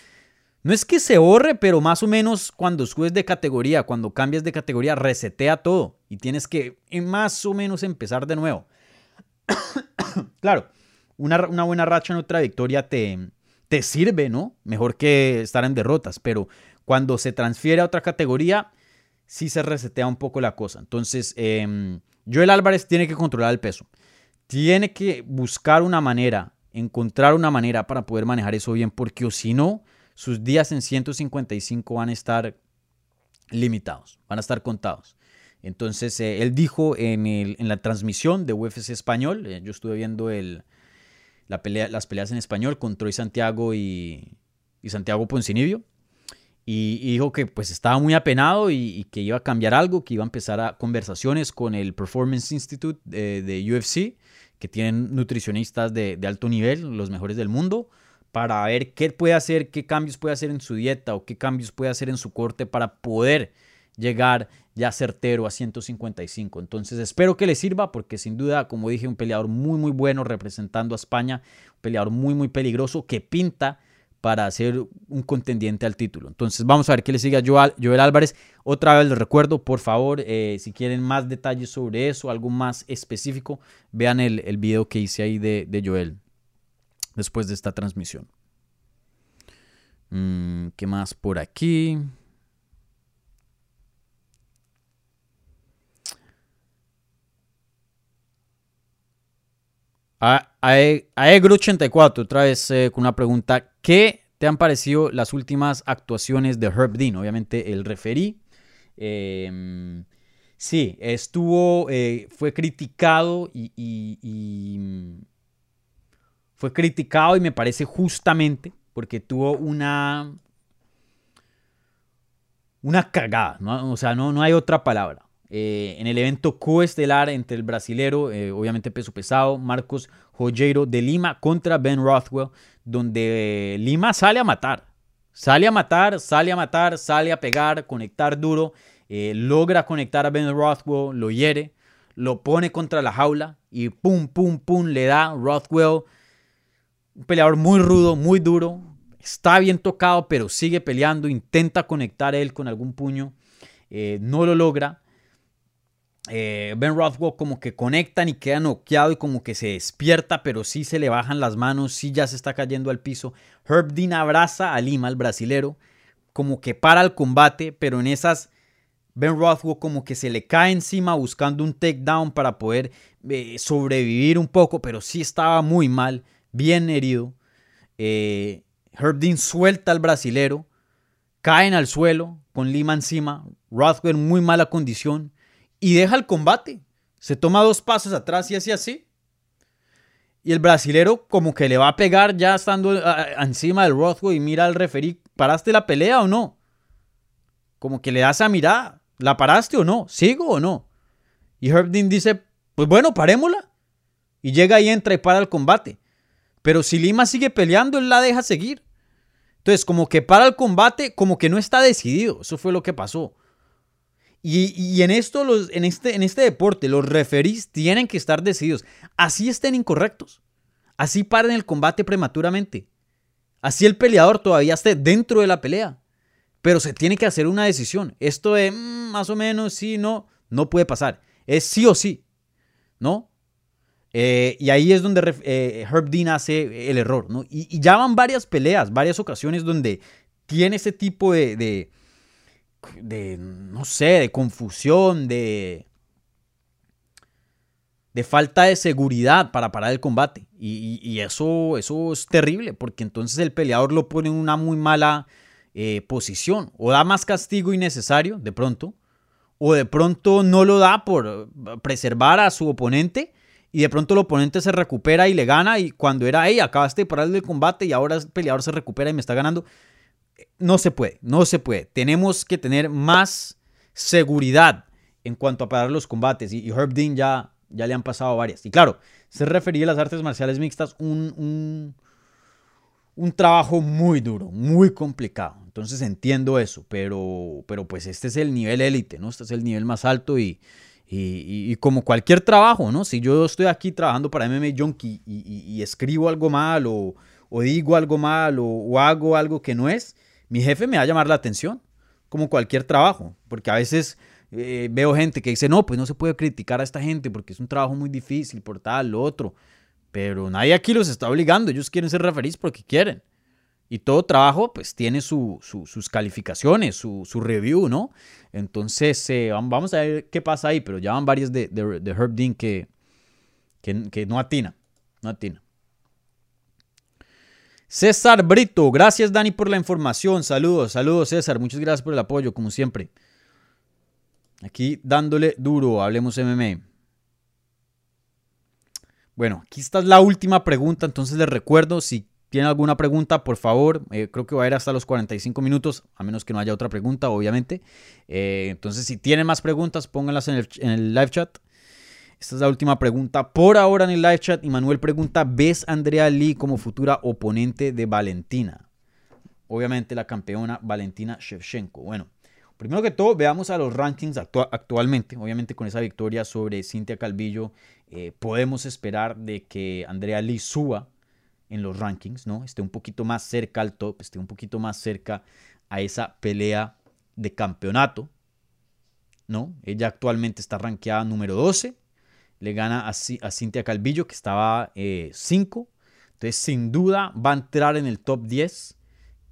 no 0.64 0.72
es 0.72 0.84
que 0.84 0.98
se 0.98 1.16
borre, 1.16 1.54
pero 1.54 1.80
más 1.80 2.02
o 2.02 2.08
menos 2.08 2.50
cuando 2.50 2.84
subes 2.86 3.14
de 3.14 3.24
categoría, 3.24 3.84
cuando 3.84 4.12
cambias 4.12 4.42
de 4.42 4.50
categoría, 4.50 4.96
resetea 4.96 5.58
todo 5.58 5.96
y 6.08 6.16
tienes 6.16 6.48
que 6.48 6.80
eh, 6.90 7.00
más 7.00 7.46
o 7.46 7.54
menos 7.54 7.84
empezar 7.84 8.26
de 8.26 8.34
nuevo. 8.34 8.66
claro, 10.40 10.66
una, 11.16 11.46
una 11.46 11.62
buena 11.62 11.84
racha 11.84 12.12
en 12.12 12.18
otra 12.18 12.40
victoria 12.40 12.88
te, 12.88 13.30
te 13.68 13.82
sirve, 13.82 14.28
¿no? 14.28 14.56
Mejor 14.64 14.96
que 14.96 15.40
estar 15.40 15.64
en 15.64 15.74
derrotas, 15.74 16.18
pero 16.20 16.48
cuando 16.84 17.18
se 17.18 17.32
transfiere 17.32 17.82
a 17.82 17.84
otra 17.84 18.00
categoría, 18.00 18.70
sí 19.26 19.48
se 19.48 19.62
resetea 19.62 20.06
un 20.06 20.16
poco 20.16 20.40
la 20.40 20.54
cosa. 20.54 20.78
Entonces, 20.78 21.34
eh, 21.36 21.98
Joel 22.30 22.50
Álvarez 22.50 22.86
tiene 22.86 23.08
que 23.08 23.14
controlar 23.14 23.52
el 23.52 23.60
peso. 23.60 23.86
Tiene 24.46 24.92
que 24.92 25.22
buscar 25.22 25.82
una 25.82 26.00
manera, 26.00 26.54
encontrar 26.72 27.34
una 27.34 27.50
manera 27.50 27.86
para 27.86 28.06
poder 28.06 28.24
manejar 28.26 28.54
eso 28.54 28.72
bien, 28.72 28.90
porque 28.90 29.28
si 29.30 29.54
no, 29.54 29.82
sus 30.14 30.44
días 30.44 30.70
en 30.72 30.82
155 30.82 31.94
van 31.94 32.08
a 32.08 32.12
estar 32.12 32.56
limitados, 33.50 34.20
van 34.28 34.38
a 34.38 34.40
estar 34.40 34.62
contados. 34.62 35.16
Entonces, 35.62 36.20
eh, 36.20 36.42
él 36.42 36.54
dijo 36.54 36.96
en, 36.96 37.26
el, 37.26 37.56
en, 37.58 37.68
la 37.68 37.78
transmisión 37.78 38.46
de 38.46 38.52
UFC 38.52 38.90
Español, 38.90 39.46
eh, 39.46 39.60
yo 39.64 39.72
estuve 39.72 39.96
viendo 39.96 40.30
el, 40.30 40.62
pelea, 41.62 41.88
las 41.88 42.06
peleas 42.06 42.30
en 42.30 42.38
español 42.38 42.78
con 42.78 42.96
Troy 42.96 43.12
Santiago 43.12 43.74
y, 43.74 44.36
Santiago 44.86 45.26
Poncinibio. 45.26 45.82
Y, 46.64 47.12
dijo 47.12 47.32
que 47.32 47.46
pues 47.46 47.70
estaba 47.70 47.98
muy 47.98 48.14
apenado 48.14 48.70
y, 48.70 49.06
que 49.10 49.20
iba 49.20 49.36
a 49.36 49.42
cambiar 49.42 49.74
algo, 49.74 50.04
que 50.04 50.14
iba 50.14 50.24
a 50.24 50.26
empezar 50.26 50.60
a 50.60 50.76
conversaciones 50.76 51.52
con 51.52 51.74
el 51.74 51.94
Performance 51.94 52.52
Institute 52.52 53.00
de, 53.04 53.64
UFC, 53.72 54.16
que 54.58 54.68
tienen 54.68 55.14
nutricionistas 55.14 55.92
de, 55.94 56.16
de, 56.16 56.26
alto 56.26 56.48
nivel, 56.48 56.96
los 56.96 57.10
mejores 57.10 57.36
del 57.36 57.48
mundo, 57.48 57.88
para 58.32 58.64
ver 58.66 58.92
qué 58.94 59.10
puede 59.10 59.34
hacer, 59.34 59.70
qué 59.70 59.86
cambios 59.86 60.18
puede 60.18 60.32
hacer 60.32 60.50
en 60.50 60.60
su 60.60 60.74
dieta 60.74 61.14
o 61.14 61.24
qué 61.24 61.38
cambios 61.38 61.72
puede 61.72 61.90
hacer 61.90 62.08
en 62.08 62.16
su 62.16 62.32
corte 62.32 62.66
para 62.66 62.96
poder 62.96 63.52
llegar 63.96 64.48
ya 64.74 64.92
certero 64.92 65.46
a 65.46 65.50
155. 65.50 66.60
Entonces 66.60 66.98
espero 66.98 67.36
que 67.36 67.46
le 67.46 67.54
sirva 67.54 67.92
porque 67.92 68.18
sin 68.18 68.36
duda, 68.36 68.68
como 68.68 68.90
dije, 68.90 69.08
un 69.08 69.16
peleador 69.16 69.48
muy 69.48 69.78
muy 69.78 69.90
bueno 69.90 70.22
representando 70.24 70.94
a 70.94 70.96
España, 70.96 71.42
un 71.76 71.80
peleador 71.80 72.10
muy 72.10 72.34
muy 72.34 72.48
peligroso 72.48 73.06
que 73.06 73.20
pinta 73.20 73.80
para 74.20 74.50
ser 74.50 74.84
un 75.08 75.22
contendiente 75.22 75.86
al 75.86 75.96
título. 75.96 76.28
Entonces 76.28 76.66
vamos 76.66 76.88
a 76.88 76.92
ver 76.94 77.04
qué 77.04 77.12
le 77.12 77.18
sigue 77.18 77.36
a 77.36 77.42
Joel, 77.46 77.74
Joel 77.80 78.00
Álvarez. 78.00 78.34
Otra 78.64 78.98
vez 78.98 79.08
les 79.08 79.16
recuerdo, 79.16 79.62
por 79.62 79.78
favor, 79.78 80.20
eh, 80.26 80.56
si 80.58 80.72
quieren 80.72 81.00
más 81.00 81.28
detalles 81.28 81.70
sobre 81.70 82.08
eso, 82.08 82.28
algo 82.28 82.50
más 82.50 82.84
específico, 82.88 83.60
vean 83.92 84.18
el, 84.18 84.40
el 84.40 84.56
video 84.56 84.88
que 84.88 84.98
hice 84.98 85.22
ahí 85.22 85.38
de, 85.38 85.82
Joel 85.84 86.18
después 87.14 87.46
de 87.46 87.54
esta 87.54 87.72
transmisión. 87.72 88.26
Mm, 90.10 90.68
¿Qué 90.74 90.86
más 90.86 91.14
por 91.14 91.38
aquí? 91.38 91.98
A, 100.20 100.50
Egro84, 100.62 102.20
otra 102.20 102.44
vez 102.44 102.70
eh, 102.70 102.90
con 102.92 103.02
una 103.02 103.14
pregunta. 103.14 103.72
¿Qué 103.82 104.24
te 104.38 104.46
han 104.46 104.56
parecido 104.56 105.10
las 105.10 105.32
últimas 105.32 105.82
actuaciones 105.86 106.58
de 106.60 106.66
Herb 106.68 106.96
Dean? 106.96 107.16
Obviamente 107.16 107.72
el 107.72 107.84
referí. 107.84 108.40
Em, 108.96 110.04
Sí, 110.58 110.96
estuvo, 111.00 111.88
eh, 111.90 112.28
fue 112.30 112.52
criticado 112.54 113.50
y, 113.52 114.78
mm, 114.80 115.24
fue 116.54 116.72
criticado 116.72 117.36
y 117.36 117.40
me 117.40 117.52
parece 117.52 117.84
justamente 117.84 118.72
porque 118.94 119.20
tuvo 119.20 119.52
una 119.52 120.32
una 122.82 123.10
cagada, 123.10 123.56
¿no? 123.60 123.92
o 123.92 123.96
sea, 123.96 124.14
no, 124.14 124.32
no 124.32 124.42
hay 124.42 124.52
otra 124.52 124.84
palabra. 124.84 125.25
Eh, 125.48 125.96
en 125.98 126.08
el 126.08 126.18
evento 126.18 126.58
coestelar 126.58 127.28
entre 127.28 127.56
el 127.56 127.62
brasilero, 127.62 128.32
eh, 128.32 128.50
obviamente 128.50 128.90
peso 128.90 129.12
pesado, 129.12 129.58
Marcos 129.58 130.08
Joyeiro 130.32 130.86
de 130.86 131.02
Lima 131.02 131.38
contra 131.38 131.78
Ben 131.78 132.02
Rothwell, 132.02 132.48
donde 132.84 133.76
Lima 133.78 134.12
sale 134.12 134.40
a 134.40 134.44
matar, 134.44 134.86
sale 135.32 135.68
a 135.68 135.70
matar, 135.70 136.18
sale 136.18 136.50
a 136.50 136.56
matar, 136.56 136.98
sale 136.98 137.30
a 137.30 137.38
pegar, 137.38 137.86
conectar 137.86 138.40
duro, 138.40 138.72
eh, 139.08 139.32
logra 139.36 139.86
conectar 139.86 140.26
a 140.26 140.30
Ben 140.30 140.50
Rothwell, 140.50 141.16
lo 141.16 141.30
hiere, 141.30 141.72
lo 142.16 142.42
pone 142.42 142.72
contra 142.72 143.00
la 143.00 143.12
jaula 143.12 143.56
y 143.70 143.90
pum, 143.90 144.26
pum, 144.26 144.58
pum, 144.58 144.86
le 144.86 145.04
da 145.04 145.32
Rothwell, 145.32 146.02
un 147.14 147.24
peleador 147.24 147.54
muy 147.54 147.78
rudo, 147.78 148.16
muy 148.16 148.40
duro, 148.40 148.80
está 149.20 149.60
bien 149.60 149.78
tocado, 149.78 150.26
pero 150.26 150.48
sigue 150.48 150.80
peleando, 150.80 151.28
intenta 151.28 151.86
conectar 151.86 152.34
él 152.34 152.52
con 152.52 152.66
algún 152.66 152.94
puño, 152.94 153.32
eh, 153.90 154.18
no 154.20 154.44
lo 154.44 154.56
logra. 154.56 155.02
Eh, 156.28 156.74
ben 156.76 156.96
Rothwell 156.96 157.34
como 157.36 157.60
que 157.60 157.74
conectan 157.74 158.28
y 158.28 158.34
queda 158.34 158.58
noqueado 158.58 159.12
y 159.12 159.16
como 159.16 159.42
que 159.42 159.54
se 159.54 159.68
despierta, 159.68 160.42
pero 160.42 160.64
sí 160.64 160.84
se 160.84 160.98
le 160.98 161.08
bajan 161.08 161.38
las 161.38 161.56
manos, 161.56 161.92
sí 161.92 162.10
ya 162.10 162.26
se 162.26 162.36
está 162.36 162.54
cayendo 162.54 162.90
al 162.90 163.00
piso. 163.00 163.32
Herb 163.68 163.92
Dean 163.92 164.12
abraza 164.12 164.74
a 164.74 164.80
Lima, 164.80 165.08
el 165.08 165.16
brasilero, 165.16 165.76
como 166.32 166.60
que 166.60 166.74
para 166.74 167.00
el 167.02 167.14
combate, 167.14 167.72
pero 167.72 168.00
en 168.00 168.08
esas 168.08 168.50
Ben 169.14 169.38
Rothwell 169.38 169.78
como 169.78 170.04
que 170.04 170.14
se 170.14 170.28
le 170.28 170.46
cae 170.46 170.72
encima 170.72 171.14
buscando 171.14 171.64
un 171.64 171.72
takedown 171.72 172.32
para 172.32 172.58
poder 172.58 172.90
eh, 173.28 173.56
sobrevivir 173.58 174.38
un 174.38 174.46
poco, 174.46 174.82
pero 174.82 175.00
sí 175.00 175.22
estaba 175.22 175.62
muy 175.62 175.88
mal, 175.88 176.22
bien 176.52 176.90
herido. 176.90 177.32
Eh, 177.96 178.62
Herb 178.92 179.18
Dean 179.18 179.38
suelta 179.38 179.92
al 179.92 180.00
brasilero, 180.00 180.66
caen 181.40 181.72
al 181.72 181.86
suelo 181.86 182.38
con 182.52 182.72
Lima 182.72 182.92
encima, 182.94 183.46
Rothwell 183.70 184.16
en 184.16 184.28
muy 184.28 184.40
mala 184.40 184.66
condición 184.66 185.32
y 185.80 185.94
deja 185.94 186.16
el 186.16 186.26
combate. 186.26 186.80
Se 187.18 187.36
toma 187.36 187.62
dos 187.62 187.80
pasos 187.82 188.12
atrás 188.12 188.50
y 188.50 188.56
así 188.56 188.70
así. 188.70 189.06
Y 190.42 190.52
el 190.52 190.58
brasilero 190.60 191.26
como 191.26 191.54
que 191.54 191.68
le 191.68 191.76
va 191.76 191.88
a 191.88 191.96
pegar 191.96 192.36
ya 192.36 192.54
estando 192.54 192.90
a- 192.92 193.12
a- 193.40 193.44
encima 193.44 193.82
del 193.84 193.92
Rothwell 193.94 194.36
y 194.36 194.40
mira 194.40 194.64
al 194.64 194.74
referí, 194.74 195.20
¿paraste 195.34 195.72
la 195.72 195.86
pelea 195.86 196.20
o 196.22 196.28
no? 196.28 196.56
Como 197.78 198.00
que 198.00 198.12
le 198.12 198.20
da 198.20 198.30
esa 198.30 198.48
mirada, 198.48 199.02
¿la 199.18 199.36
paraste 199.36 199.76
o 199.76 199.84
no? 199.84 200.06
¿Sigo 200.08 200.46
o 200.48 200.60
no? 200.60 200.88
Y 201.60 201.70
Herb 201.70 201.90
dice, 201.90 202.42
pues 202.74 202.88
bueno, 202.88 203.12
parémosla. 203.14 203.70
Y 204.42 204.52
llega 204.52 204.80
y 204.80 204.88
entra 204.88 205.14
y 205.14 205.18
para 205.18 205.38
el 205.38 205.48
combate. 205.48 205.98
Pero 206.62 206.82
si 206.82 206.98
Lima 206.98 207.26
sigue 207.26 207.50
peleando, 207.50 207.98
él 207.98 208.08
la 208.08 208.20
deja 208.20 208.42
seguir. 208.42 208.82
Entonces, 209.58 209.84
como 209.84 210.08
que 210.08 210.22
para 210.22 210.46
el 210.46 210.54
combate, 210.54 211.14
como 211.14 211.38
que 211.38 211.48
no 211.48 211.58
está 211.58 211.80
decidido. 211.80 212.40
Eso 212.42 212.56
fue 212.56 212.72
lo 212.72 212.82
que 212.84 212.92
pasó. 212.92 213.34
Y, 214.48 215.02
en 215.02 215.10
esto, 215.10 215.42
los, 215.42 215.70
en, 215.72 215.84
este, 215.84 216.24
este 216.24 216.42
deporte, 216.42 216.88
los 216.88 217.04
referís 217.04 217.68
tienen 217.72 218.06
que 218.06 218.16
estar 218.16 218.44
decididos. 218.44 218.84
Así 219.16 219.48
estén 219.48 219.74
incorrectos. 219.74 220.40
Así 220.96 221.24
paren 221.24 221.50
el 221.50 221.66
combate 221.66 222.04
prematuramente. 222.04 222.86
Así 223.60 223.86
el 223.86 223.96
peleador 223.96 224.38
todavía 224.38 224.74
esté 224.74 224.94
dentro 224.94 225.40
de 225.40 225.48
la 225.48 225.60
pelea. 225.60 226.00
Pero 226.62 226.78
se 226.78 226.92
tiene 226.92 227.16
que 227.16 227.26
hacer 227.26 227.48
una 227.48 227.64
decisión. 227.64 228.14
Esto 228.20 228.54
de 228.54 228.70
mm, 228.70 229.10
más 229.10 229.30
o 229.30 229.34
menos, 229.34 229.74
sí, 229.74 229.98
no, 229.98 230.28
no 230.48 230.70
puede 230.70 230.86
pasar. 230.86 231.20
Es 231.48 231.64
sí 231.64 231.84
o 231.84 231.96
sí. 231.96 232.24
¿No? 233.00 233.32
Eh, 234.12 234.56
y 234.60 234.70
ahí 234.70 234.92
es 234.92 235.02
donde 235.02 235.34
eh, 235.42 235.88
Herb 235.90 236.08
Dean 236.08 236.28
hace 236.28 236.88
el 236.88 236.98
error. 236.98 237.26
Y, 237.50 237.80
ya 237.80 237.96
van 237.96 238.14
varias 238.14 238.46
peleas, 238.46 238.92
varias 238.92 239.18
ocasiones 239.18 239.64
donde 239.64 240.00
tiene 240.46 240.76
ese 240.76 240.92
tipo 240.92 241.32
de, 241.32 241.90
de, 243.00 243.36
no 243.38 243.84
sé, 243.84 244.04
de 244.04 244.30
confusión, 244.30 245.28
de, 245.28 245.86
de 248.12 248.24
falta 248.24 248.64
de 248.64 248.76
seguridad 248.76 249.50
para 249.52 249.72
parar 249.72 249.92
el 249.92 250.00
combate. 250.00 250.46
Y, 250.58 251.20
eso, 251.20 251.76
eso 251.76 252.12
es 252.12 252.26
terrible, 252.26 252.72
porque 252.72 253.04
entonces 253.04 253.38
el 253.38 253.52
peleador 253.52 253.92
lo 253.92 254.08
pone 254.08 254.28
en 254.28 254.34
una 254.34 254.56
muy 254.56 254.76
mala 254.76 255.26
eh, 255.74 256.02
posición. 256.08 256.72
O 256.78 256.90
da 256.90 257.04
más 257.04 257.24
castigo 257.24 257.72
innecesario, 257.74 258.38
de 258.38 258.52
pronto, 258.52 258.94
o 259.58 259.74
de 259.74 259.84
pronto 259.84 260.42
no 260.42 260.64
lo 260.64 260.78
da 260.78 261.04
por 261.04 261.50
preservar 261.82 262.40
a 262.40 262.50
su 262.50 262.68
oponente 262.68 263.32
y 263.76 263.80
de 263.80 263.88
pronto 263.88 264.14
el 264.14 264.18
oponente 264.20 264.60
se 264.62 264.72
recupera 264.72 265.28
y 265.28 265.34
le 265.34 265.44
gana 265.44 265.78
y 265.78 265.90
cuando 265.90 266.26
era, 266.26 266.48
hey, 266.48 266.60
acabaste 266.60 267.02
de 267.02 267.06
parar 267.06 267.28
el 267.28 267.42
combate 267.42 267.84
y 267.84 267.92
ahora 267.92 268.16
el 268.16 268.28
peleador 268.28 268.62
se 268.62 268.72
recupera 268.72 269.10
y 269.10 269.12
me 269.12 269.20
está 269.20 269.34
ganando. 269.34 269.66
No 270.58 270.78
se 270.78 270.90
puede, 270.90 271.18
no 271.22 271.44
se 271.46 271.58
puede. 271.58 271.86
Tenemos 271.86 272.44
que 272.44 272.58
tener 272.58 272.88
más 272.88 273.58
seguridad 273.92 274.84
en 275.24 275.34
cuanto 275.34 275.64
a 275.64 275.68
parar 275.68 275.90
los 275.90 276.06
combates 276.06 276.52
y, 276.52 276.68
Herb 276.68 276.92
Dean 276.92 277.16
ya, 277.16 277.52
ya 277.70 277.86
le 277.86 277.94
han 277.94 278.02
pasado 278.02 278.36
varias. 278.36 278.64
Y 278.66 278.70
claro, 278.70 278.98
se 279.28 279.44
refería 279.44 279.84
a 279.84 279.88
las 279.88 279.98
artes 279.98 280.22
marciales 280.22 280.58
mixtas 280.58 280.94
un, 280.98 281.34
un, 281.36 281.94
un 283.16 283.32
trabajo 283.32 283.80
muy 283.80 284.20
duro, 284.20 284.50
muy 284.50 284.90
complicado. 284.90 285.56
Entonces 285.64 286.00
entiendo 286.02 286.58
eso, 286.58 286.84
pero, 286.88 287.64
pero 287.66 287.86
pues 287.86 288.06
este 288.06 288.28
es 288.28 288.36
el 288.36 288.52
nivel 288.54 288.80
élite, 288.80 289.18
¿no? 289.18 289.28
Este 289.28 289.44
es 289.44 289.50
el 289.50 289.64
nivel 289.64 289.84
más 289.84 290.04
alto 290.04 290.38
y, 290.38 290.60
y, 291.08 291.74
como 291.76 292.02
cualquier 292.02 292.40
trabajo, 292.40 292.90
¿no? 292.92 293.04
Si 293.04 293.20
yo 293.20 293.44
estoy 293.44 293.66
aquí 293.66 293.92
trabajando 293.92 294.30
para 294.30 294.46
MMA 294.46 294.74
Junkie 294.76 295.22
y, 295.26 295.62
y- 295.76 295.82
escribo 295.82 296.28
algo 296.28 296.50
mal 296.50 296.84
o, 296.86 297.14
digo 297.62 297.96
algo 297.96 298.18
mal 298.18 298.58
o 298.58 298.98
hago 298.98 299.36
algo 299.36 299.60
que 299.62 299.74
no 299.74 299.88
es, 299.88 300.14
mi 300.48 300.62
jefe 300.62 300.86
me 300.86 300.96
va 300.96 301.02
a 301.02 301.06
llamar 301.06 301.28
la 301.28 301.34
atención, 301.34 301.80
como 302.28 302.48
cualquier 302.50 302.84
trabajo, 302.84 303.36
porque 303.48 303.70
a 303.70 303.74
veces 303.74 304.18
eh, 304.52 304.88
veo 304.90 305.14
gente 305.14 305.42
que 305.42 305.50
dice, 305.50 305.68
no, 305.68 305.86
pues 305.86 305.98
no 305.98 306.06
se 306.06 306.14
puede 306.14 306.36
criticar 306.36 306.80
a 306.80 306.84
esta 306.84 307.00
gente 307.00 307.30
porque 307.30 307.52
es 307.52 307.60
un 307.60 307.68
trabajo 307.68 307.94
muy 307.94 308.08
difícil 308.08 308.62
por 308.62 308.80
tal, 308.80 309.10
lo 309.10 309.22
otro, 309.22 309.54
pero 310.12 310.48
nadie 310.50 310.74
aquí 310.74 310.94
los 310.94 311.08
está 311.08 311.28
obligando, 311.28 311.70
ellos 311.70 311.90
quieren 311.90 312.10
ser 312.10 312.22
referís 312.22 312.56
porque 312.56 312.82
quieren. 312.82 313.22
Y 313.88 314.00
todo 314.00 314.24
trabajo, 314.24 314.72
pues, 314.72 314.96
tiene 314.96 315.20
su- 315.20 315.58
su- 315.62 315.86
sus 315.86 316.08
calificaciones, 316.08 316.96
su, 316.96 317.22
su 317.24 317.40
review, 317.40 317.88
¿no? 317.88 318.10
Entonces, 318.52 319.30
eh, 319.30 319.50
vam- 319.52 319.68
vamos 319.68 319.94
a 319.94 320.00
ver 320.00 320.28
qué 320.28 320.42
pasa 320.42 320.68
ahí, 320.68 320.80
pero 320.80 320.98
ya 320.98 321.12
van 321.12 321.24
varios 321.24 321.52
de, 321.52 321.68
de, 321.68 322.00
de 322.00 322.10
Herb 322.10 322.32
Dean 322.34 322.54
que, 322.54 322.88
que 323.82 324.26
no 324.26 324.38
atina, 324.40 324.74
no 325.22 325.30
atina. 325.30 325.62
César 327.88 328.42
Brito, 328.42 328.90
gracias 328.90 329.32
Dani 329.32 329.52
por 329.52 329.68
la 329.68 329.76
información, 329.76 330.42
saludos, 330.42 330.92
saludos 330.92 331.28
César, 331.28 331.58
muchas 331.58 331.80
gracias 331.80 332.02
por 332.02 332.12
el 332.12 332.18
apoyo, 332.18 332.52
como 332.52 332.70
siempre. 332.70 333.10
Aquí 334.62 335.00
dándole 335.02 335.54
duro, 335.58 336.02
hablemos 336.02 336.36
MMA. 336.38 336.80
Bueno, 339.36 339.62
aquí 339.66 339.80
está 339.80 340.00
la 340.02 340.20
última 340.20 340.64
pregunta, 340.64 341.06
entonces 341.06 341.36
les 341.36 341.48
recuerdo, 341.48 342.00
si 342.00 342.26
tienen 342.48 342.68
alguna 342.68 342.96
pregunta, 342.96 343.44
por 343.44 343.56
favor, 343.56 344.02
eh, 344.10 344.28
creo 344.30 344.46
que 344.46 344.54
va 344.54 344.64
a 344.64 344.66
ir 344.66 344.74
hasta 344.74 344.92
los 344.92 345.04
45 345.04 345.60
minutos, 345.60 346.04
a 346.14 346.24
menos 346.24 346.44
que 346.44 346.54
no 346.54 346.58
haya 346.58 346.72
otra 346.72 346.88
pregunta, 346.88 347.28
obviamente. 347.28 347.82
Eh, 348.28 348.68
entonces, 348.70 349.04
si 349.04 349.18
tienen 349.18 349.46
más 349.46 349.60
preguntas, 349.60 350.06
pónganlas 350.06 350.48
en 350.48 350.54
el, 350.54 350.68
en 350.78 350.90
el 350.90 351.14
live 351.14 351.28
chat. 351.28 351.58
Esta 352.38 352.56
es 352.56 352.60
la 352.60 352.68
última 352.68 352.98
pregunta 352.98 353.52
por 353.52 353.78
ahora 353.78 354.04
en 354.04 354.10
el 354.10 354.22
live 354.22 354.38
chat. 354.38 354.64
Y 354.64 354.68
Manuel 354.70 355.00
pregunta, 355.00 355.44
¿ves 355.44 355.84
a 355.88 355.92
Andrea 355.92 356.28
Lee 356.28 356.54
como 356.54 356.76
futura 356.76 357.18
oponente 357.22 357.92
de 357.92 358.06
Valentina? 358.06 358.88
Obviamente 359.68 360.14
la 360.14 360.26
campeona 360.26 360.78
Valentina 360.82 361.38
Shevchenko. 361.40 362.02
Bueno, 362.02 362.26
primero 362.76 363.02
que 363.02 363.10
todo, 363.10 363.34
veamos 363.34 363.70
a 363.70 363.78
los 363.78 363.94
rankings 363.94 364.36
actua- 364.36 364.68
actualmente. 364.70 365.36
Obviamente 365.36 365.74
con 365.74 365.86
esa 365.86 366.00
victoria 366.00 366.44
sobre 366.44 366.82
Cintia 366.82 367.16
Calvillo, 367.16 367.72
eh, 368.10 368.32
podemos 368.38 368.84
esperar 368.86 369.36
de 369.36 369.64
que 369.64 370.04
Andrea 370.06 370.40
Lee 370.42 370.58
suba 370.58 371.08
en 371.68 371.82
los 371.82 371.98
rankings, 371.98 372.46
¿no? 372.46 372.64
Esté 372.64 372.82
un 372.82 372.90
poquito 372.90 373.24
más 373.24 373.42
cerca 373.42 373.80
al 373.80 373.94
top, 373.94 374.20
esté 374.20 374.38
un 374.38 374.46
poquito 374.46 374.78
más 374.78 374.98
cerca 374.98 375.42
a 375.88 376.00
esa 376.00 376.36
pelea 376.38 376.96
de 377.34 377.54
campeonato, 377.54 378.28
¿no? 379.48 379.72
Ella 379.82 380.08
actualmente 380.08 380.60
está 380.60 380.78
rankeada 380.78 381.24
número 381.24 381.54
12, 381.56 381.96
le 382.60 382.72
gana 382.72 383.08
a, 383.08 383.12
Ci- 383.12 383.38
a 383.42 383.50
Cintia 383.50 383.84
Calvillo, 383.84 384.26
que 384.26 384.34
estaba 384.34 384.92
5, 385.32 385.88
entonces 386.34 386.56
sin 386.56 386.92
duda 386.92 387.32
va 387.34 387.50
a 387.50 387.54
entrar 387.54 387.96
en 387.96 388.06
el 388.06 388.18
top 388.18 388.46
10. 388.46 388.96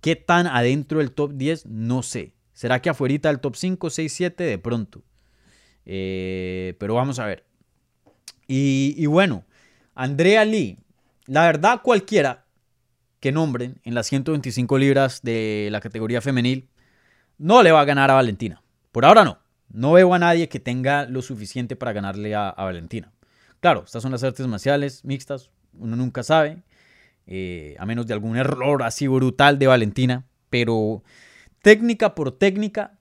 ¿Qué 0.01 0.17
tan 0.17 0.47
adentro 0.47 0.99
del 0.99 1.13
top 1.13 1.33
10? 1.35 1.67
No 1.67 2.03
sé. 2.03 2.35
¿Será 2.53 2.81
que 2.83 2.91
afuera 2.91 3.31
del 3.31 3.41
top 3.41 3.57
5, 3.57 3.91
6, 3.91 4.13
7? 4.13 4.45
De 4.45 4.59
pronto. 4.59 5.03
Eh, 5.87 6.75
pero 6.79 6.95
vamos 6.95 7.19
a 7.19 7.27
ver. 7.27 7.45
Y, 8.47 8.95
y 8.97 9.07
bueno, 9.07 9.45
Andrea 9.95 10.45
Lee, 10.45 10.79
la 11.27 11.45
verdad 11.47 11.81
cualquiera 11.83 12.45
que 13.21 13.33
nombren 13.33 13.81
en 13.85 13.95
las 13.95 14.07
125 14.07 14.77
libras 14.79 15.23
de 15.23 15.69
la 15.71 15.81
categoría 15.81 16.21
femenil, 16.21 16.69
no 17.39 17.63
le 17.63 17.73
va 17.73 17.81
a 17.81 17.85
ganar 17.87 18.11
a 18.11 18.15
Valentina. 18.15 18.63
Por 18.93 19.05
ahora 19.05 19.25
no. 19.25 19.39
No 19.75 19.93
veo 19.93 20.14
a 20.14 20.18
nadie 20.20 20.49
que 20.49 20.61
tenga 20.61 21.05
lo 21.05 21.20
suficiente 21.20 21.75
para 21.75 21.93
ganarle 21.93 22.35
a, 22.35 22.55
Valentina. 22.57 23.12
Claro, 23.59 23.83
estas 23.85 24.03
son 24.03 24.12
las 24.12 24.22
artes 24.22 24.47
marciales 24.47 25.05
mixtas, 25.05 25.51
uno 25.72 25.97
nunca 25.97 26.22
sabe, 26.22 26.62
eh, 27.27 27.75
a 27.81 27.85
menos 27.85 28.07
de 28.07 28.14
algún 28.14 28.37
error 28.37 28.85
así 28.85 29.09
brutal 29.09 29.59
de 29.59 29.66
Valentina, 29.66 30.27
pero 30.49 31.03
técnica 31.61 32.14
por 32.14 32.39
técnica, 32.39 32.99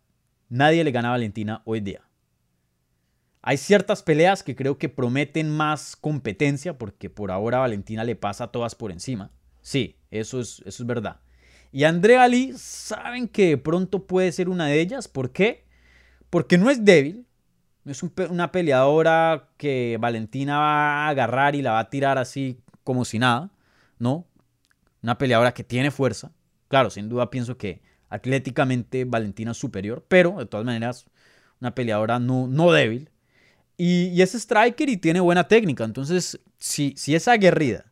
nadie 0.49 0.84
le 0.84 0.91
gana 0.91 1.09
a 1.09 1.11
Valentina 1.11 1.61
hoy 1.65 1.80
día. 1.80 2.01
Hay 3.43 3.57
ciertas 3.57 4.01
peleas 4.01 4.41
que 4.41 4.55
creo 4.55 4.80
que 4.80 4.89
prometen 4.89 5.51
más 5.51 5.95
competencia, 5.95 6.80
porque 6.80 7.09
por 7.09 7.30
ahora 7.30 7.59
Valentina 7.59 8.03
le 8.03 8.15
pasa 8.15 8.45
a 8.45 8.51
todas 8.51 8.74
por 8.74 8.91
encima. 8.91 9.30
Sí, 9.61 9.97
eso 10.09 10.39
es, 10.39 10.63
eso 10.65 10.82
es 10.84 10.88
verdad. 10.88 11.19
Y 11.71 11.84
Andrea 11.84 12.28
Lee 12.28 12.53
saben 12.55 13.28
que 13.28 13.49
de 13.49 13.57
pronto 13.57 14.07
puede 14.07 14.32
ser 14.32 14.49
una 14.49 14.67
de 14.67 14.80
ellas. 14.80 15.07
¿Por 15.07 15.32
qué? 15.32 15.62
Porque 16.34 16.57
no 16.57 16.71
es 16.71 16.84
débil. 16.84 17.27
No 17.84 17.91
es 17.91 18.01
una 18.01 18.51
peleadora 18.51 19.49
que 19.55 19.99
Valentina 20.01 20.57
va 20.57 21.05
a 21.05 21.09
agarrar 21.09 21.53
y 21.53 21.61
la 21.61 21.73
va 21.73 21.79
a 21.79 21.91
tirar 21.91 22.17
así 22.17 22.59
como 22.84 23.05
si 23.05 23.19
nada. 23.19 23.51
No. 23.99 24.25
Una 25.03 25.19
peleadora 25.19 25.53
que 25.53 25.63
tiene 25.63 25.91
fuerza. 25.91 26.31
Claro, 26.69 26.89
sin 26.89 27.07
duda 27.07 27.29
pienso 27.29 27.55
que 27.55 27.84
atléticamente 28.09 29.05
Valentina 29.05 29.51
es 29.51 29.57
superior. 29.57 30.07
Pero 30.07 30.39
de 30.39 30.47
todas 30.47 30.65
maneras, 30.65 31.05
una 31.61 31.75
peleadora 31.75 32.17
no, 32.17 32.47
no 32.47 32.71
débil. 32.71 33.11
Y, 33.77 34.19
es 34.19 34.34
striker 34.34 34.89
y 34.89 34.97
tiene 34.97 35.19
buena 35.19 35.47
técnica. 35.47 35.84
Entonces, 35.84 36.39
si, 36.57 36.95
si 36.97 37.13
es 37.13 37.27
aguerrida, 37.27 37.91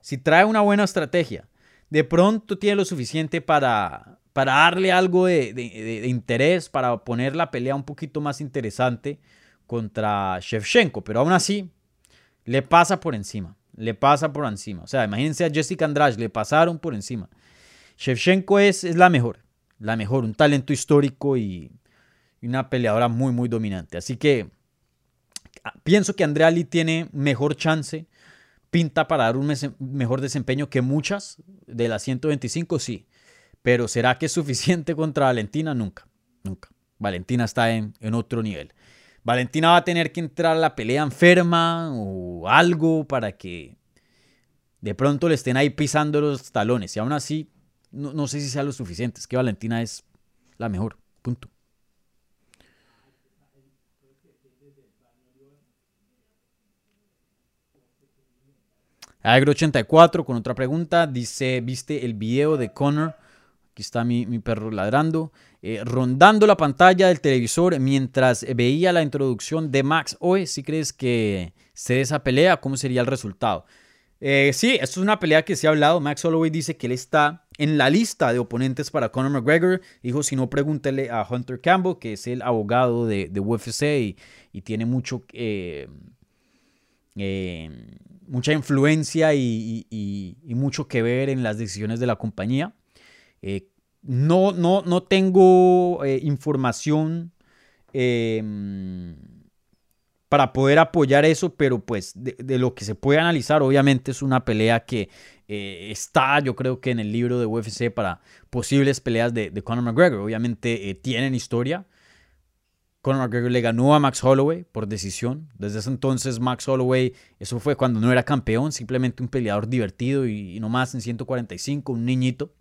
si 0.00 0.18
trae 0.18 0.44
una 0.44 0.60
buena 0.60 0.84
estrategia, 0.84 1.48
de 1.90 2.04
pronto 2.04 2.56
tiene 2.58 2.76
lo 2.76 2.84
suficiente 2.84 3.40
para, 3.40 4.20
para 4.32 4.52
darle 4.52 4.92
algo 4.92 5.26
de, 5.26 6.04
interés, 6.06 6.68
para 6.68 7.04
poner 7.04 7.36
la 7.36 7.50
pelea 7.50 7.74
un 7.74 7.84
poquito 7.84 8.20
más 8.20 8.40
interesante 8.40 9.18
contra 9.66 10.38
Shevchenko. 10.40 11.02
Pero 11.04 11.20
aún 11.20 11.32
así, 11.32 11.70
le 12.44 12.62
pasa 12.62 13.00
por 13.00 13.14
encima. 13.14 13.56
Le 13.76 13.94
pasa 13.94 14.32
por 14.32 14.46
encima. 14.46 14.82
O 14.82 14.86
sea, 14.86 15.04
imagínense 15.04 15.44
a 15.44 15.50
Jessica 15.50 15.84
Andrade, 15.84 16.16
le 16.16 16.28
pasaron 16.28 16.78
por 16.78 16.94
encima. 16.94 17.28
Shevchenko 17.96 18.58
es, 18.58 18.84
la 18.84 19.10
mejor. 19.10 19.40
La 19.78 19.96
mejor, 19.96 20.24
un 20.24 20.34
talento 20.34 20.72
histórico 20.72 21.36
y, 21.36 21.72
y 22.40 22.46
una 22.46 22.70
peleadora 22.70 23.08
muy, 23.08 23.32
muy 23.32 23.48
dominante. 23.48 23.98
Así 23.98 24.16
que 24.16 24.50
pienso 25.82 26.14
que 26.14 26.24
Andrea 26.24 26.50
Lee 26.50 26.64
tiene 26.64 27.08
mejor 27.12 27.56
chance, 27.56 28.06
pinta 28.70 29.08
para 29.08 29.24
dar 29.24 29.36
un 29.36 29.52
mejor 29.78 30.20
desempeño 30.20 30.70
que 30.70 30.80
muchas 30.80 31.42
de 31.66 31.88
las 31.88 32.02
125, 32.02 32.78
sí. 32.78 33.06
Pero 33.62 33.88
¿será 33.88 34.18
que 34.18 34.26
es 34.26 34.32
suficiente 34.32 34.94
contra 34.94 35.26
Valentina? 35.26 35.74
Nunca, 35.74 36.06
nunca. 36.42 36.68
Valentina 36.98 37.44
está 37.44 37.70
en, 37.72 37.94
en 38.00 38.14
otro 38.14 38.42
nivel. 38.42 38.72
Valentina 39.24 39.70
va 39.70 39.76
a 39.78 39.84
tener 39.84 40.12
que 40.12 40.20
entrar 40.20 40.56
a 40.56 40.60
la 40.60 40.74
pelea 40.74 41.02
enferma 41.02 41.92
o 41.94 42.48
algo 42.48 43.06
para 43.06 43.32
que 43.32 43.76
de 44.80 44.94
pronto 44.96 45.28
le 45.28 45.36
estén 45.36 45.56
ahí 45.56 45.70
pisando 45.70 46.20
los 46.20 46.50
talones. 46.50 46.96
Y 46.96 47.00
aún 47.00 47.12
así, 47.12 47.48
no, 47.92 48.12
no 48.12 48.26
sé 48.26 48.40
si 48.40 48.48
sea 48.48 48.64
lo 48.64 48.72
suficiente. 48.72 49.20
Es 49.20 49.26
que 49.26 49.36
Valentina 49.36 49.80
es 49.80 50.04
la 50.58 50.68
mejor. 50.68 50.98
Punto. 51.22 51.48
Agro84 59.22 60.24
con 60.24 60.36
otra 60.36 60.54
pregunta. 60.56 61.06
Dice, 61.06 61.60
¿viste 61.60 62.04
el 62.04 62.14
video 62.14 62.56
de 62.56 62.72
Connor? 62.72 63.21
Aquí 63.72 63.80
está 63.80 64.04
mi, 64.04 64.26
perro 64.40 64.70
ladrando. 64.70 65.32
Eh, 65.62 65.80
rondando 65.82 66.46
la 66.46 66.58
pantalla 66.58 67.08
del 67.08 67.22
televisor 67.22 67.80
mientras 67.80 68.44
veía 68.54 68.92
la 68.92 69.02
introducción 69.02 69.72
de 69.72 69.82
Max 69.82 70.16
Hoy. 70.20 70.46
¿Sí 70.46 70.62
crees 70.62 70.92
que 70.92 71.54
se 71.72 72.02
esa 72.02 72.22
pelea? 72.22 72.58
¿Cómo 72.58 72.76
sería 72.76 73.00
el 73.00 73.06
resultado? 73.06 73.64
Eh, 74.20 74.50
sí, 74.52 74.74
esto 74.74 75.00
es 75.00 75.04
una 75.04 75.18
pelea 75.18 75.42
que 75.46 75.56
se 75.56 75.66
ha 75.66 75.70
hablado. 75.70 76.00
Max 76.00 76.22
Holloway 76.22 76.50
dice 76.50 76.76
que 76.76 76.86
él 76.86 76.92
está 76.92 77.46
en 77.56 77.78
la 77.78 77.88
lista 77.88 78.30
de 78.34 78.40
oponentes 78.40 78.90
para 78.90 79.10
Conor 79.10 79.30
McGregor. 79.32 79.80
Dijo, 80.02 80.22
si 80.22 80.36
no, 80.36 80.50
pregúntele 80.50 81.08
a 81.10 81.26
Hunter 81.28 81.58
Campbell, 81.62 81.96
que 81.98 82.12
es 82.12 82.26
el 82.26 82.42
abogado 82.42 83.06
de, 83.06 83.30
UFC 83.40 84.16
y, 84.52 84.60
tiene 84.60 84.84
mucho... 84.84 85.24
Eh, 85.32 85.88
mucha 88.26 88.52
influencia 88.52 89.34
y, 89.34 90.36
mucho 90.44 90.88
que 90.88 91.02
ver 91.02 91.28
en 91.30 91.42
las 91.42 91.58
decisiones 91.58 92.00
de 92.00 92.06
la 92.06 92.16
compañía. 92.16 92.74
Eh, 93.42 93.68
no, 94.02 94.52
no, 94.52 94.82
no 94.82 95.02
tengo 95.02 96.04
eh, 96.04 96.20
información 96.22 97.32
em, 97.92 99.16
para 100.28 100.52
poder 100.52 100.78
apoyar 100.78 101.24
eso, 101.24 101.54
pero 101.54 101.84
pues 101.84 102.12
de, 102.16 102.58
lo 102.58 102.74
que 102.74 102.84
se 102.84 102.94
puede 102.94 103.20
analizar, 103.20 103.62
obviamente 103.62 104.10
es 104.10 104.22
una 104.22 104.44
pelea 104.44 104.84
que 104.84 105.10
eh, 105.48 105.88
está, 105.90 106.40
yo 106.40 106.56
creo 106.56 106.80
que 106.80 106.90
en 106.90 107.00
el 107.00 107.12
libro 107.12 107.38
de 107.38 107.46
UFC 107.46 107.90
para 107.92 108.20
posibles 108.50 109.00
peleas 109.00 109.34
de, 109.34 109.50
de 109.50 109.62
Conor 109.62 109.84
McGregor. 109.84 110.20
Obviamente 110.20 110.98
tienen 111.02 111.34
historia. 111.34 111.86
Conor 113.02 113.22
McGregor 113.22 113.50
le 113.50 113.60
ganó 113.60 113.96
a 113.96 113.98
Max 113.98 114.22
Holloway 114.22 114.62
por 114.62 114.86
decisión. 114.86 115.48
Desde 115.58 115.80
ese 115.80 115.90
entonces 115.90 116.38
Max 116.38 116.68
Holloway, 116.68 117.12
eso 117.40 117.58
fue 117.58 117.74
cuando 117.74 118.00
no 118.00 118.12
era 118.12 118.22
campeón, 118.22 118.70
simplemente 118.70 119.24
un 119.24 119.28
peleador 119.28 119.68
divertido 119.68 120.24
y, 120.26 120.60
no 120.60 120.68
más 120.68 120.94
en 120.94 121.00
145, 121.00 121.92
un 121.92 122.04
niñito. 122.04 122.54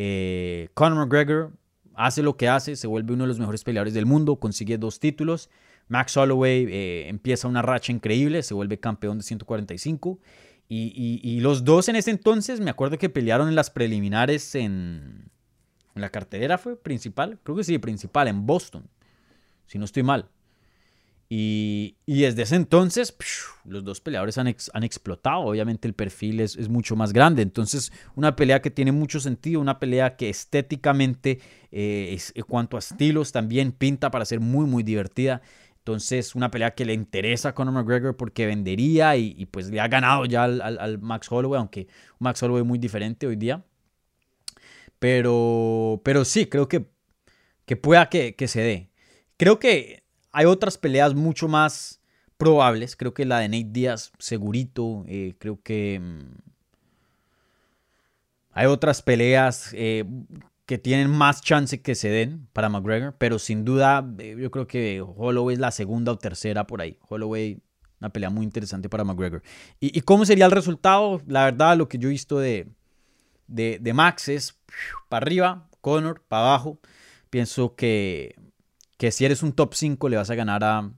Eh, 0.00 0.68
Conor 0.74 0.96
McGregor 0.96 1.52
hace 1.94 2.22
lo 2.22 2.36
que 2.36 2.48
hace, 2.48 2.76
se 2.76 2.86
vuelve 2.86 3.14
uno 3.14 3.24
de 3.24 3.28
los 3.28 3.40
mejores 3.40 3.64
peleadores 3.64 3.94
del 3.94 4.06
mundo, 4.06 4.36
consigue 4.36 4.78
dos 4.78 5.00
títulos. 5.00 5.50
Max 5.88 6.16
Holloway 6.16 6.66
eh, 6.70 7.08
empieza 7.08 7.48
una 7.48 7.62
racha 7.62 7.90
increíble, 7.90 8.44
se 8.44 8.54
vuelve 8.54 8.78
campeón 8.78 9.18
de 9.18 9.24
145. 9.24 10.20
Y, 10.68 11.20
y, 11.22 11.40
los 11.40 11.64
dos 11.64 11.88
en 11.88 11.96
ese 11.96 12.10
entonces, 12.10 12.60
me 12.60 12.70
acuerdo 12.70 12.98
que 12.98 13.08
pelearon 13.08 13.48
en 13.48 13.54
las 13.54 13.70
preliminares 13.70 14.54
en, 14.54 15.30
en 15.94 16.00
la 16.02 16.10
cartelera, 16.10 16.58
fue 16.58 16.76
principal, 16.76 17.40
creo 17.42 17.56
que 17.56 17.64
sí, 17.64 17.78
principal, 17.78 18.28
en 18.28 18.44
Boston 18.44 18.84
si 19.68 19.78
no 19.78 19.84
estoy 19.84 20.02
mal. 20.02 20.28
Y, 21.30 21.96
desde 22.06 22.42
ese 22.42 22.56
entonces, 22.56 23.14
los 23.64 23.84
dos 23.84 24.00
peleadores 24.00 24.38
han, 24.38 24.46
explotado. 24.84 25.40
Obviamente 25.40 25.86
el 25.86 25.94
perfil 25.94 26.40
es, 26.40 26.68
mucho 26.68 26.96
más 26.96 27.12
grande. 27.12 27.42
Entonces, 27.42 27.92
una 28.14 28.34
pelea 28.34 28.62
que 28.62 28.70
tiene 28.70 28.92
mucho 28.92 29.20
sentido, 29.20 29.60
una 29.60 29.78
pelea 29.78 30.16
que 30.16 30.30
estéticamente, 30.30 31.40
eh, 31.70 32.18
en 32.34 32.44
cuanto 32.44 32.76
a 32.76 32.80
estilos, 32.80 33.32
también 33.32 33.72
pinta 33.72 34.10
para 34.10 34.24
ser 34.24 34.40
muy, 34.40 34.64
muy 34.64 34.82
divertida. 34.82 35.42
Entonces, 35.78 36.34
una 36.34 36.50
pelea 36.50 36.74
que 36.74 36.86
le 36.86 36.94
interesa 36.94 37.50
a 37.50 37.54
Conor 37.54 37.74
McGregor 37.74 38.16
porque 38.16 38.46
vendería 38.46 39.16
y, 39.16 39.46
pues 39.46 39.70
le 39.70 39.80
ha 39.80 39.88
ganado 39.88 40.24
ya 40.24 40.44
al, 40.44 40.98
Max 40.98 41.30
Holloway, 41.30 41.58
aunque 41.58 41.88
Max 42.18 42.42
Holloway 42.42 42.62
muy 42.62 42.78
diferente 42.78 43.26
hoy 43.26 43.36
día. 43.36 43.64
Pero, 44.98 46.00
pero 46.04 46.24
sí, 46.24 46.46
creo 46.46 46.68
que, 46.68 46.90
que 47.66 47.76
pueda 47.76 48.08
que 48.08 48.48
se 48.48 48.60
dé. 48.60 48.90
Creo 49.36 49.58
que 49.58 50.07
hay 50.38 50.46
otras 50.46 50.78
peleas 50.78 51.16
mucho 51.16 51.48
más 51.48 52.00
probables. 52.36 52.94
Creo 52.94 53.12
que 53.12 53.24
la 53.24 53.40
de 53.40 53.48
Nate 53.48 53.70
Díaz, 53.72 54.12
segurito. 54.20 55.04
Eh, 55.08 55.34
creo 55.36 55.60
que 55.60 55.98
mm, 56.00 56.20
hay 58.52 58.66
otras 58.66 59.02
peleas 59.02 59.70
eh, 59.72 60.04
que 60.64 60.78
tienen 60.78 61.10
más 61.10 61.42
chance 61.42 61.82
que 61.82 61.96
se 61.96 62.08
den 62.08 62.46
para 62.52 62.68
McGregor. 62.68 63.16
Pero 63.18 63.40
sin 63.40 63.64
duda, 63.64 64.08
eh, 64.20 64.36
yo 64.38 64.52
creo 64.52 64.68
que 64.68 65.00
Holloway 65.00 65.54
es 65.54 65.58
la 65.60 65.72
segunda 65.72 66.12
o 66.12 66.18
tercera 66.18 66.68
por 66.68 66.82
ahí. 66.82 67.00
Holloway, 67.08 67.60
una 68.00 68.10
pelea 68.10 68.30
muy 68.30 68.44
interesante 68.44 68.88
para 68.88 69.02
McGregor. 69.02 69.42
¿Y, 69.80 70.02
cómo 70.02 70.24
sería 70.24 70.46
el 70.46 70.52
resultado? 70.52 71.20
La 71.26 71.46
verdad, 71.46 71.76
lo 71.76 71.88
que 71.88 71.98
yo 71.98 72.08
he 72.08 72.12
visto 72.12 72.38
de, 72.38 72.68
de, 73.48 73.80
de 73.80 73.92
Max 73.92 74.28
es 74.28 74.56
para 75.08 75.24
arriba, 75.24 75.68
Conor, 75.80 76.22
para 76.28 76.42
abajo. 76.42 76.78
Pienso 77.28 77.74
que 77.74 78.36
que 78.98 79.12
si 79.12 79.24
eres 79.24 79.42
un 79.42 79.52
top 79.52 79.74
5 79.74 80.08
le 80.10 80.16
vas 80.18 80.28
a 80.28 80.34
ganar 80.34 80.62
a, 80.64 80.92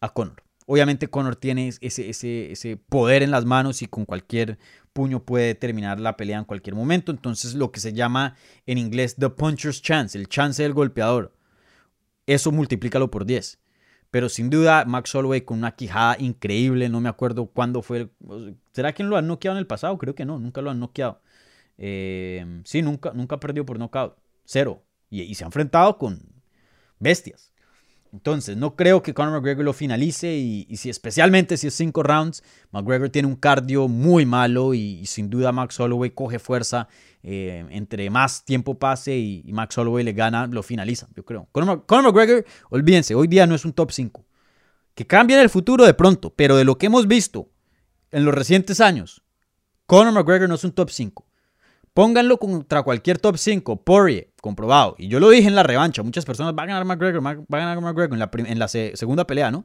a 0.00 0.08
Conor. 0.10 0.44
Obviamente 0.66 1.08
Conor 1.08 1.34
tiene 1.36 1.68
ese, 1.68 2.08
ese, 2.08 2.52
ese, 2.52 2.76
poder 2.76 3.22
en 3.22 3.30
las 3.30 3.44
manos 3.44 3.82
y 3.82 3.86
con 3.86 4.04
cualquier 4.04 4.58
puño 4.92 5.24
puede 5.24 5.54
terminar 5.54 5.98
la 5.98 6.16
pelea 6.16 6.38
en 6.38 6.44
cualquier 6.44 6.74
momento. 6.74 7.10
Entonces 7.10 7.54
lo 7.54 7.72
que 7.72 7.80
se 7.80 7.92
llama 7.92 8.36
en 8.66 8.78
inglés 8.78 9.16
the 9.16 9.30
puncher's 9.30 9.82
chance, 9.82 10.16
el 10.16 10.28
chance 10.28 10.62
del 10.62 10.72
golpeador. 10.72 11.34
Eso 12.26 12.52
multiplícalo 12.52 13.10
por 13.10 13.24
10. 13.26 13.58
Pero 14.10 14.28
sin 14.28 14.48
duda 14.48 14.84
Max 14.84 15.14
Holloway 15.14 15.40
con 15.40 15.58
una 15.58 15.74
quijada 15.74 16.16
increíble, 16.18 16.88
no 16.88 17.00
me 17.00 17.08
acuerdo 17.08 17.46
cuándo 17.46 17.82
fue. 17.82 18.10
¿Será 18.72 18.94
que 18.94 19.02
lo 19.02 19.16
han 19.16 19.26
noqueado 19.26 19.56
en 19.56 19.60
el 19.60 19.66
pasado? 19.66 19.98
Creo 19.98 20.14
que 20.14 20.24
no, 20.24 20.38
nunca 20.38 20.62
lo 20.62 20.70
han 20.70 20.80
noqueado. 20.80 21.20
Eh, 21.78 22.62
sí, 22.64 22.80
nunca, 22.80 23.12
nunca 23.12 23.40
perdió 23.40 23.66
por 23.66 23.78
knockout. 23.78 24.16
Cero. 24.44 24.84
Y, 25.10 25.22
y 25.22 25.34
se 25.34 25.44
ha 25.44 25.46
enfrentado 25.46 25.98
con 25.98 26.33
bestias. 26.98 27.54
Entonces, 28.14 28.56
no 28.56 28.76
creo 28.76 29.02
que 29.02 29.12
Conor 29.12 29.32
McGregor 29.32 29.64
lo 29.64 29.72
finalice 29.72 30.36
y, 30.36 30.76
si 30.76 30.88
especialmente 30.88 31.56
si 31.56 31.66
es 31.66 31.74
cinco 31.74 32.04
rounds, 32.04 32.44
McGregor 32.70 33.10
tiene 33.10 33.26
un 33.26 33.34
cardio 33.34 33.88
muy 33.88 34.24
malo 34.24 34.72
y, 34.72 35.04
sin 35.06 35.28
duda 35.28 35.50
Max 35.50 35.80
Holloway 35.80 36.10
coge 36.10 36.38
fuerza. 36.38 36.86
Eh, 37.24 37.66
entre 37.70 38.10
más 38.10 38.44
tiempo 38.44 38.78
pase 38.78 39.16
y, 39.16 39.42
Max 39.52 39.76
Holloway 39.76 40.04
le 40.04 40.12
gana, 40.12 40.46
lo 40.46 40.62
finaliza, 40.62 41.08
yo 41.16 41.24
creo. 41.24 41.48
Conor, 41.50 41.86
Conor 41.86 42.04
McGregor, 42.04 42.44
olvídense, 42.70 43.16
hoy 43.16 43.26
día 43.26 43.48
no 43.48 43.56
es 43.56 43.64
un 43.64 43.72
top 43.72 43.90
5. 43.90 44.24
Que 44.94 45.08
cambie 45.08 45.36
en 45.36 45.42
el 45.42 45.50
futuro 45.50 45.84
de 45.84 45.94
pronto, 45.94 46.32
pero 46.32 46.56
de 46.56 46.62
lo 46.62 46.78
que 46.78 46.86
hemos 46.86 47.08
visto 47.08 47.50
en 48.12 48.24
los 48.24 48.32
recientes 48.32 48.80
años, 48.80 49.24
Conor 49.86 50.12
McGregor 50.12 50.48
no 50.48 50.54
es 50.54 50.62
un 50.62 50.70
top 50.70 50.90
5. 50.90 51.26
Pónganlo 51.94 52.38
contra 52.38 52.82
cualquier 52.82 53.18
top 53.18 53.38
5. 53.38 53.84
Poirier, 53.84 54.28
comprobado. 54.42 54.96
Y 54.98 55.06
yo 55.06 55.20
lo 55.20 55.30
dije 55.30 55.46
en 55.46 55.54
la 55.54 55.62
revancha. 55.62 56.02
Muchas 56.02 56.24
personas 56.24 56.52
van 56.52 56.68
a 56.68 56.72
ganar 56.72 56.84
McGregor, 56.84 57.24
va 57.24 57.30
a 57.30 57.56
ganar 57.56 57.80
McGregor 57.80 58.18
en 58.46 58.58
la, 58.58 58.68
segunda 58.68 59.26
pelea, 59.26 59.52
¿no? 59.52 59.64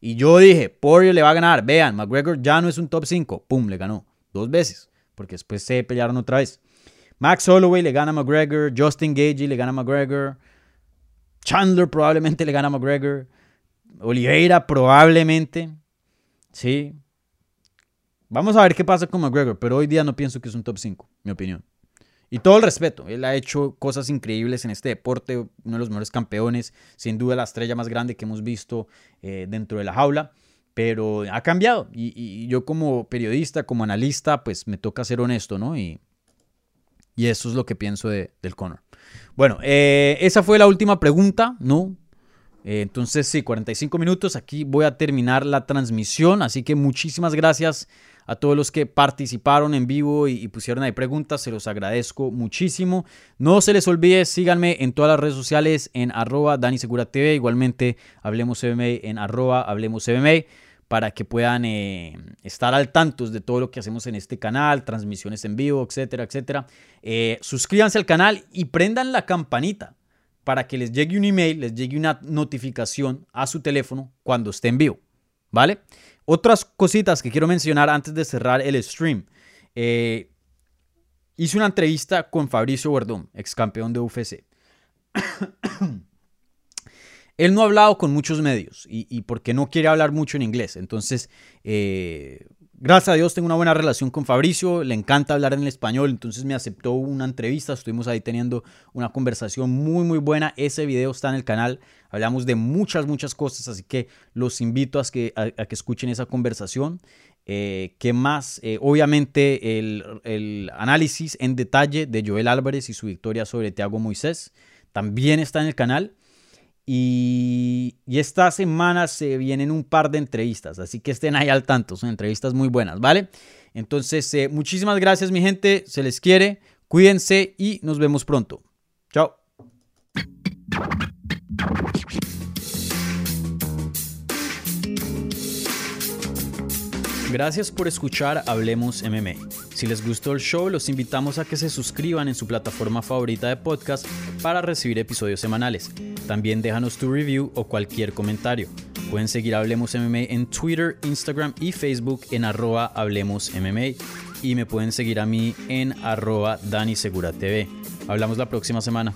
Y 0.00 0.16
yo 0.16 0.38
dije, 0.38 0.70
Poirier 0.70 1.14
le 1.14 1.22
va 1.22 1.30
a 1.30 1.34
ganar. 1.34 1.64
Vean, 1.64 1.94
McGregor 1.94 2.42
ya 2.42 2.60
no 2.60 2.68
es 2.68 2.78
un 2.78 2.88
top 2.88 3.06
5. 3.06 3.44
Pum, 3.46 3.68
le 3.68 3.76
ganó. 3.76 4.04
Dos 4.32 4.50
veces. 4.50 4.90
Porque 5.14 5.34
después 5.34 5.62
se 5.62 5.84
pelearon 5.84 6.16
otra 6.16 6.38
vez. 6.38 6.60
Max 7.20 7.48
Holloway 7.48 7.82
le 7.82 7.92
gana 7.92 8.10
a 8.10 8.12
McGregor. 8.12 8.72
Justin 8.76 9.14
Gagey 9.14 9.46
le 9.46 9.56
gana 9.56 9.70
a 9.70 9.72
McGregor. 9.72 10.36
Chandler 11.44 11.88
probablemente 11.88 12.44
le 12.44 12.50
gana 12.50 12.66
a 12.66 12.70
McGregor. 12.70 13.28
Oliveira 14.00 14.66
probablemente. 14.66 15.70
Sí. 16.52 16.94
Vamos 18.30 18.56
a 18.56 18.62
ver 18.62 18.74
qué 18.74 18.84
pasa 18.84 19.06
con 19.06 19.22
McGregor, 19.22 19.58
pero 19.58 19.76
hoy 19.76 19.86
día 19.86 20.04
no 20.04 20.14
pienso 20.14 20.40
que 20.40 20.50
es 20.50 20.54
un 20.54 20.62
top 20.62 20.78
5, 20.78 21.08
mi 21.24 21.30
opinión. 21.30 21.64
Y 22.30 22.40
todo 22.40 22.58
el 22.58 22.62
respeto, 22.62 23.08
él 23.08 23.24
ha 23.24 23.34
hecho 23.34 23.76
cosas 23.78 24.10
increíbles 24.10 24.66
en 24.66 24.70
este 24.70 24.90
deporte, 24.90 25.38
uno 25.38 25.48
de 25.64 25.78
los 25.78 25.88
mejores 25.88 26.10
campeones, 26.10 26.74
sin 26.96 27.16
duda 27.16 27.36
la 27.36 27.44
estrella 27.44 27.74
más 27.74 27.88
grande 27.88 28.16
que 28.16 28.26
hemos 28.26 28.42
visto 28.42 28.86
eh, 29.22 29.46
dentro 29.48 29.78
de 29.78 29.84
la 29.84 29.94
jaula, 29.94 30.32
pero 30.74 31.24
ha 31.32 31.40
cambiado. 31.40 31.88
Y, 31.90 32.46
yo 32.48 32.66
como 32.66 33.08
periodista, 33.08 33.62
como 33.62 33.84
analista, 33.84 34.44
pues 34.44 34.66
me 34.66 34.76
toca 34.76 35.04
ser 35.04 35.22
honesto, 35.22 35.56
¿no? 35.56 35.78
Y, 35.78 35.98
y 37.16 37.26
eso 37.28 37.48
es 37.48 37.54
lo 37.54 37.64
que 37.64 37.76
pienso 37.76 38.10
de, 38.10 38.34
del 38.42 38.54
Conor. 38.54 38.82
Bueno, 39.34 39.58
eh, 39.62 40.18
esa 40.20 40.42
fue 40.42 40.58
la 40.58 40.66
última 40.66 41.00
pregunta, 41.00 41.56
¿no? 41.60 41.96
Eh, 42.62 42.82
entonces, 42.82 43.26
sí, 43.26 43.42
45 43.42 43.96
minutos. 43.96 44.36
Aquí 44.36 44.64
voy 44.64 44.84
a 44.84 44.98
terminar 44.98 45.46
la 45.46 45.64
transmisión. 45.64 46.42
Así 46.42 46.62
que 46.62 46.74
muchísimas 46.74 47.34
gracias 47.34 47.88
a 48.28 48.36
todos 48.36 48.54
los 48.54 48.70
que 48.70 48.84
participaron 48.84 49.74
en 49.74 49.86
vivo 49.86 50.28
y, 50.28 50.46
pusieron 50.48 50.84
ahí 50.84 50.92
preguntas, 50.92 51.40
se 51.40 51.50
los 51.50 51.66
agradezco 51.66 52.30
muchísimo. 52.30 53.06
No 53.38 53.62
se 53.62 53.72
les 53.72 53.88
olvide, 53.88 54.26
síganme 54.26 54.76
en 54.80 54.92
todas 54.92 55.08
las 55.08 55.18
redes 55.18 55.34
sociales 55.34 55.90
en 55.94 56.12
arroba 56.12 56.58
Dani 56.58 56.76
Segura 56.76 57.06
TV, 57.06 57.34
igualmente 57.34 57.96
Hablemos 58.22 58.62
MMA 58.62 58.84
en 59.02 59.18
arroba 59.18 59.62
Hablemos 59.62 60.06
para 60.88 61.10
que 61.10 61.24
puedan 61.24 61.64
eh, 61.64 62.18
estar 62.42 62.74
al 62.74 62.92
tanto 62.92 63.26
de 63.30 63.40
todo 63.40 63.60
lo 63.60 63.70
que 63.70 63.80
hacemos 63.80 64.06
en 64.06 64.14
este 64.14 64.38
canal, 64.38 64.84
transmisiones 64.84 65.46
en 65.46 65.56
vivo, 65.56 65.86
etcétera, 65.88 66.24
etcétera. 66.24 66.66
Eh, 67.02 67.38
suscríbanse 67.40 67.96
al 67.96 68.04
canal 68.04 68.44
y 68.52 68.66
prendan 68.66 69.10
la 69.10 69.24
campanita 69.24 69.96
para 70.44 70.66
que 70.66 70.76
les 70.76 70.92
llegue 70.92 71.16
un 71.16 71.24
email, 71.24 71.60
les 71.60 71.74
llegue 71.74 71.96
una 71.96 72.20
notificación 72.22 73.26
a 73.32 73.46
su 73.46 73.60
teléfono 73.60 74.12
cuando 74.22 74.50
esté 74.50 74.68
en 74.68 74.76
vivo, 74.76 74.98
¿vale? 75.50 75.78
Otras 76.30 76.62
cositas 76.62 77.22
que 77.22 77.30
quiero 77.30 77.46
mencionar 77.46 77.88
antes 77.88 78.12
de 78.12 78.22
cerrar 78.22 78.60
el 78.60 78.82
stream. 78.82 79.24
Eh, 79.74 80.30
hice 81.36 81.56
una 81.56 81.64
entrevista 81.64 82.28
con 82.28 82.50
Fabricio 82.50 82.92
Verdón, 82.92 83.30
ex 83.32 83.54
campeón 83.54 83.94
de 83.94 84.00
UFC. 84.00 84.44
Él 87.38 87.54
no 87.54 87.62
ha 87.62 87.64
hablado 87.64 87.96
con 87.96 88.12
muchos 88.12 88.42
medios 88.42 88.86
y, 88.90 89.22
porque 89.22 89.54
no 89.54 89.70
quiere 89.70 89.88
hablar 89.88 90.12
mucho 90.12 90.36
en 90.36 90.42
inglés. 90.42 90.76
Entonces, 90.76 91.30
eh, 91.64 92.44
gracias 92.80 93.08
a 93.08 93.14
Dios 93.14 93.34
tengo 93.34 93.46
una 93.46 93.54
buena 93.54 93.74
relación 93.74 94.10
con 94.10 94.24
Fabricio, 94.24 94.84
le 94.84 94.94
encanta 94.94 95.34
hablar 95.34 95.52
en 95.52 95.62
el 95.62 95.68
español, 95.68 96.10
entonces 96.10 96.44
me 96.44 96.54
aceptó 96.54 96.92
una 96.92 97.24
entrevista, 97.24 97.72
estuvimos 97.72 98.08
ahí 98.08 98.20
teniendo 98.20 98.64
una 98.92 99.10
conversación 99.10 99.70
muy 99.70 100.04
muy 100.04 100.18
buena, 100.18 100.54
ese 100.56 100.86
video 100.86 101.10
está 101.10 101.28
en 101.28 101.34
el 101.34 101.44
canal, 101.44 101.80
hablamos 102.10 102.46
de 102.46 102.54
muchas 102.54 103.06
muchas 103.06 103.34
cosas, 103.34 103.68
así 103.68 103.82
que 103.82 104.08
los 104.34 104.60
invito 104.60 105.00
a 105.00 105.04
que, 105.04 105.32
a, 105.36 105.50
que 105.50 105.74
escuchen 105.74 106.08
esa 106.08 106.26
conversación. 106.26 107.00
Eh, 107.50 107.96
¿Qué 107.98 108.12
más? 108.12 108.60
Eh, 108.62 108.78
obviamente 108.82 109.78
el, 109.78 110.04
el, 110.24 110.70
análisis 110.74 111.34
en 111.40 111.56
detalle 111.56 112.04
de 112.04 112.22
Joel 112.26 112.46
Álvarez 112.46 112.90
y 112.90 112.92
su 112.92 113.06
victoria 113.06 113.46
sobre 113.46 113.72
Thiago 113.72 113.98
Moisés 113.98 114.52
también 114.92 115.40
está 115.40 115.62
en 115.62 115.68
el 115.68 115.74
canal. 115.74 116.14
Y, 116.90 117.96
esta 118.06 118.50
semana 118.50 119.08
se 119.08 119.36
vienen 119.36 119.70
un 119.70 119.84
par 119.84 120.10
de 120.10 120.16
entrevistas, 120.16 120.78
así 120.78 121.00
que 121.00 121.10
estén 121.10 121.36
ahí 121.36 121.50
al 121.50 121.64
tanto, 121.64 121.96
son 121.96 122.08
entrevistas 122.08 122.54
muy 122.54 122.68
buenas, 122.68 122.98
¿vale? 122.98 123.28
Entonces, 123.74 124.32
eh, 124.32 124.48
muchísimas 124.48 124.98
gracias 124.98 125.30
mi 125.30 125.42
gente, 125.42 125.84
se 125.86 126.02
les 126.02 126.18
quiere, 126.18 126.60
cuídense 126.88 127.54
y 127.58 127.78
nos 127.82 127.98
vemos 127.98 128.24
pronto. 128.24 128.62
Chao. 129.12 129.36
Gracias 137.30 137.70
por 137.70 137.86
escuchar 137.86 138.44
Hablemos 138.46 139.02
MMA. 139.02 139.34
Si 139.74 139.86
les 139.86 140.02
gustó 140.06 140.32
el 140.32 140.40
show, 140.40 140.70
los 140.70 140.88
invitamos 140.88 141.38
a 141.38 141.44
que 141.44 141.58
se 141.58 141.68
suscriban 141.68 142.28
en 142.28 142.34
su 142.34 142.46
plataforma 142.46 143.02
favorita 143.02 143.48
de 143.48 143.58
podcast 143.58 144.06
para 144.40 144.62
recibir 144.62 144.98
episodios 144.98 145.38
semanales. 145.38 145.90
También 146.28 146.60
déjanos 146.60 146.98
tu 146.98 147.10
review 147.10 147.50
o 147.54 147.64
cualquier 147.64 148.12
comentario. 148.12 148.68
Pueden 149.10 149.28
seguir 149.28 149.54
Hablemos 149.54 149.94
MMA 149.94 150.24
en 150.28 150.44
Twitter, 150.44 150.98
Instagram 151.02 151.54
y 151.58 151.72
Facebook 151.72 152.20
en 152.30 152.44
arroba 152.44 152.84
Hablemos 152.84 153.50
MMA. 153.54 153.96
Y 154.42 154.54
me 154.54 154.66
pueden 154.66 154.92
seguir 154.92 155.20
a 155.20 155.26
mí 155.26 155.54
en 155.70 155.94
arroba 156.04 156.58
Dani 156.62 156.96
Segura 156.96 157.32
TV. 157.32 157.66
Hablamos 158.08 158.36
la 158.36 158.50
próxima 158.50 158.82
semana. 158.82 159.14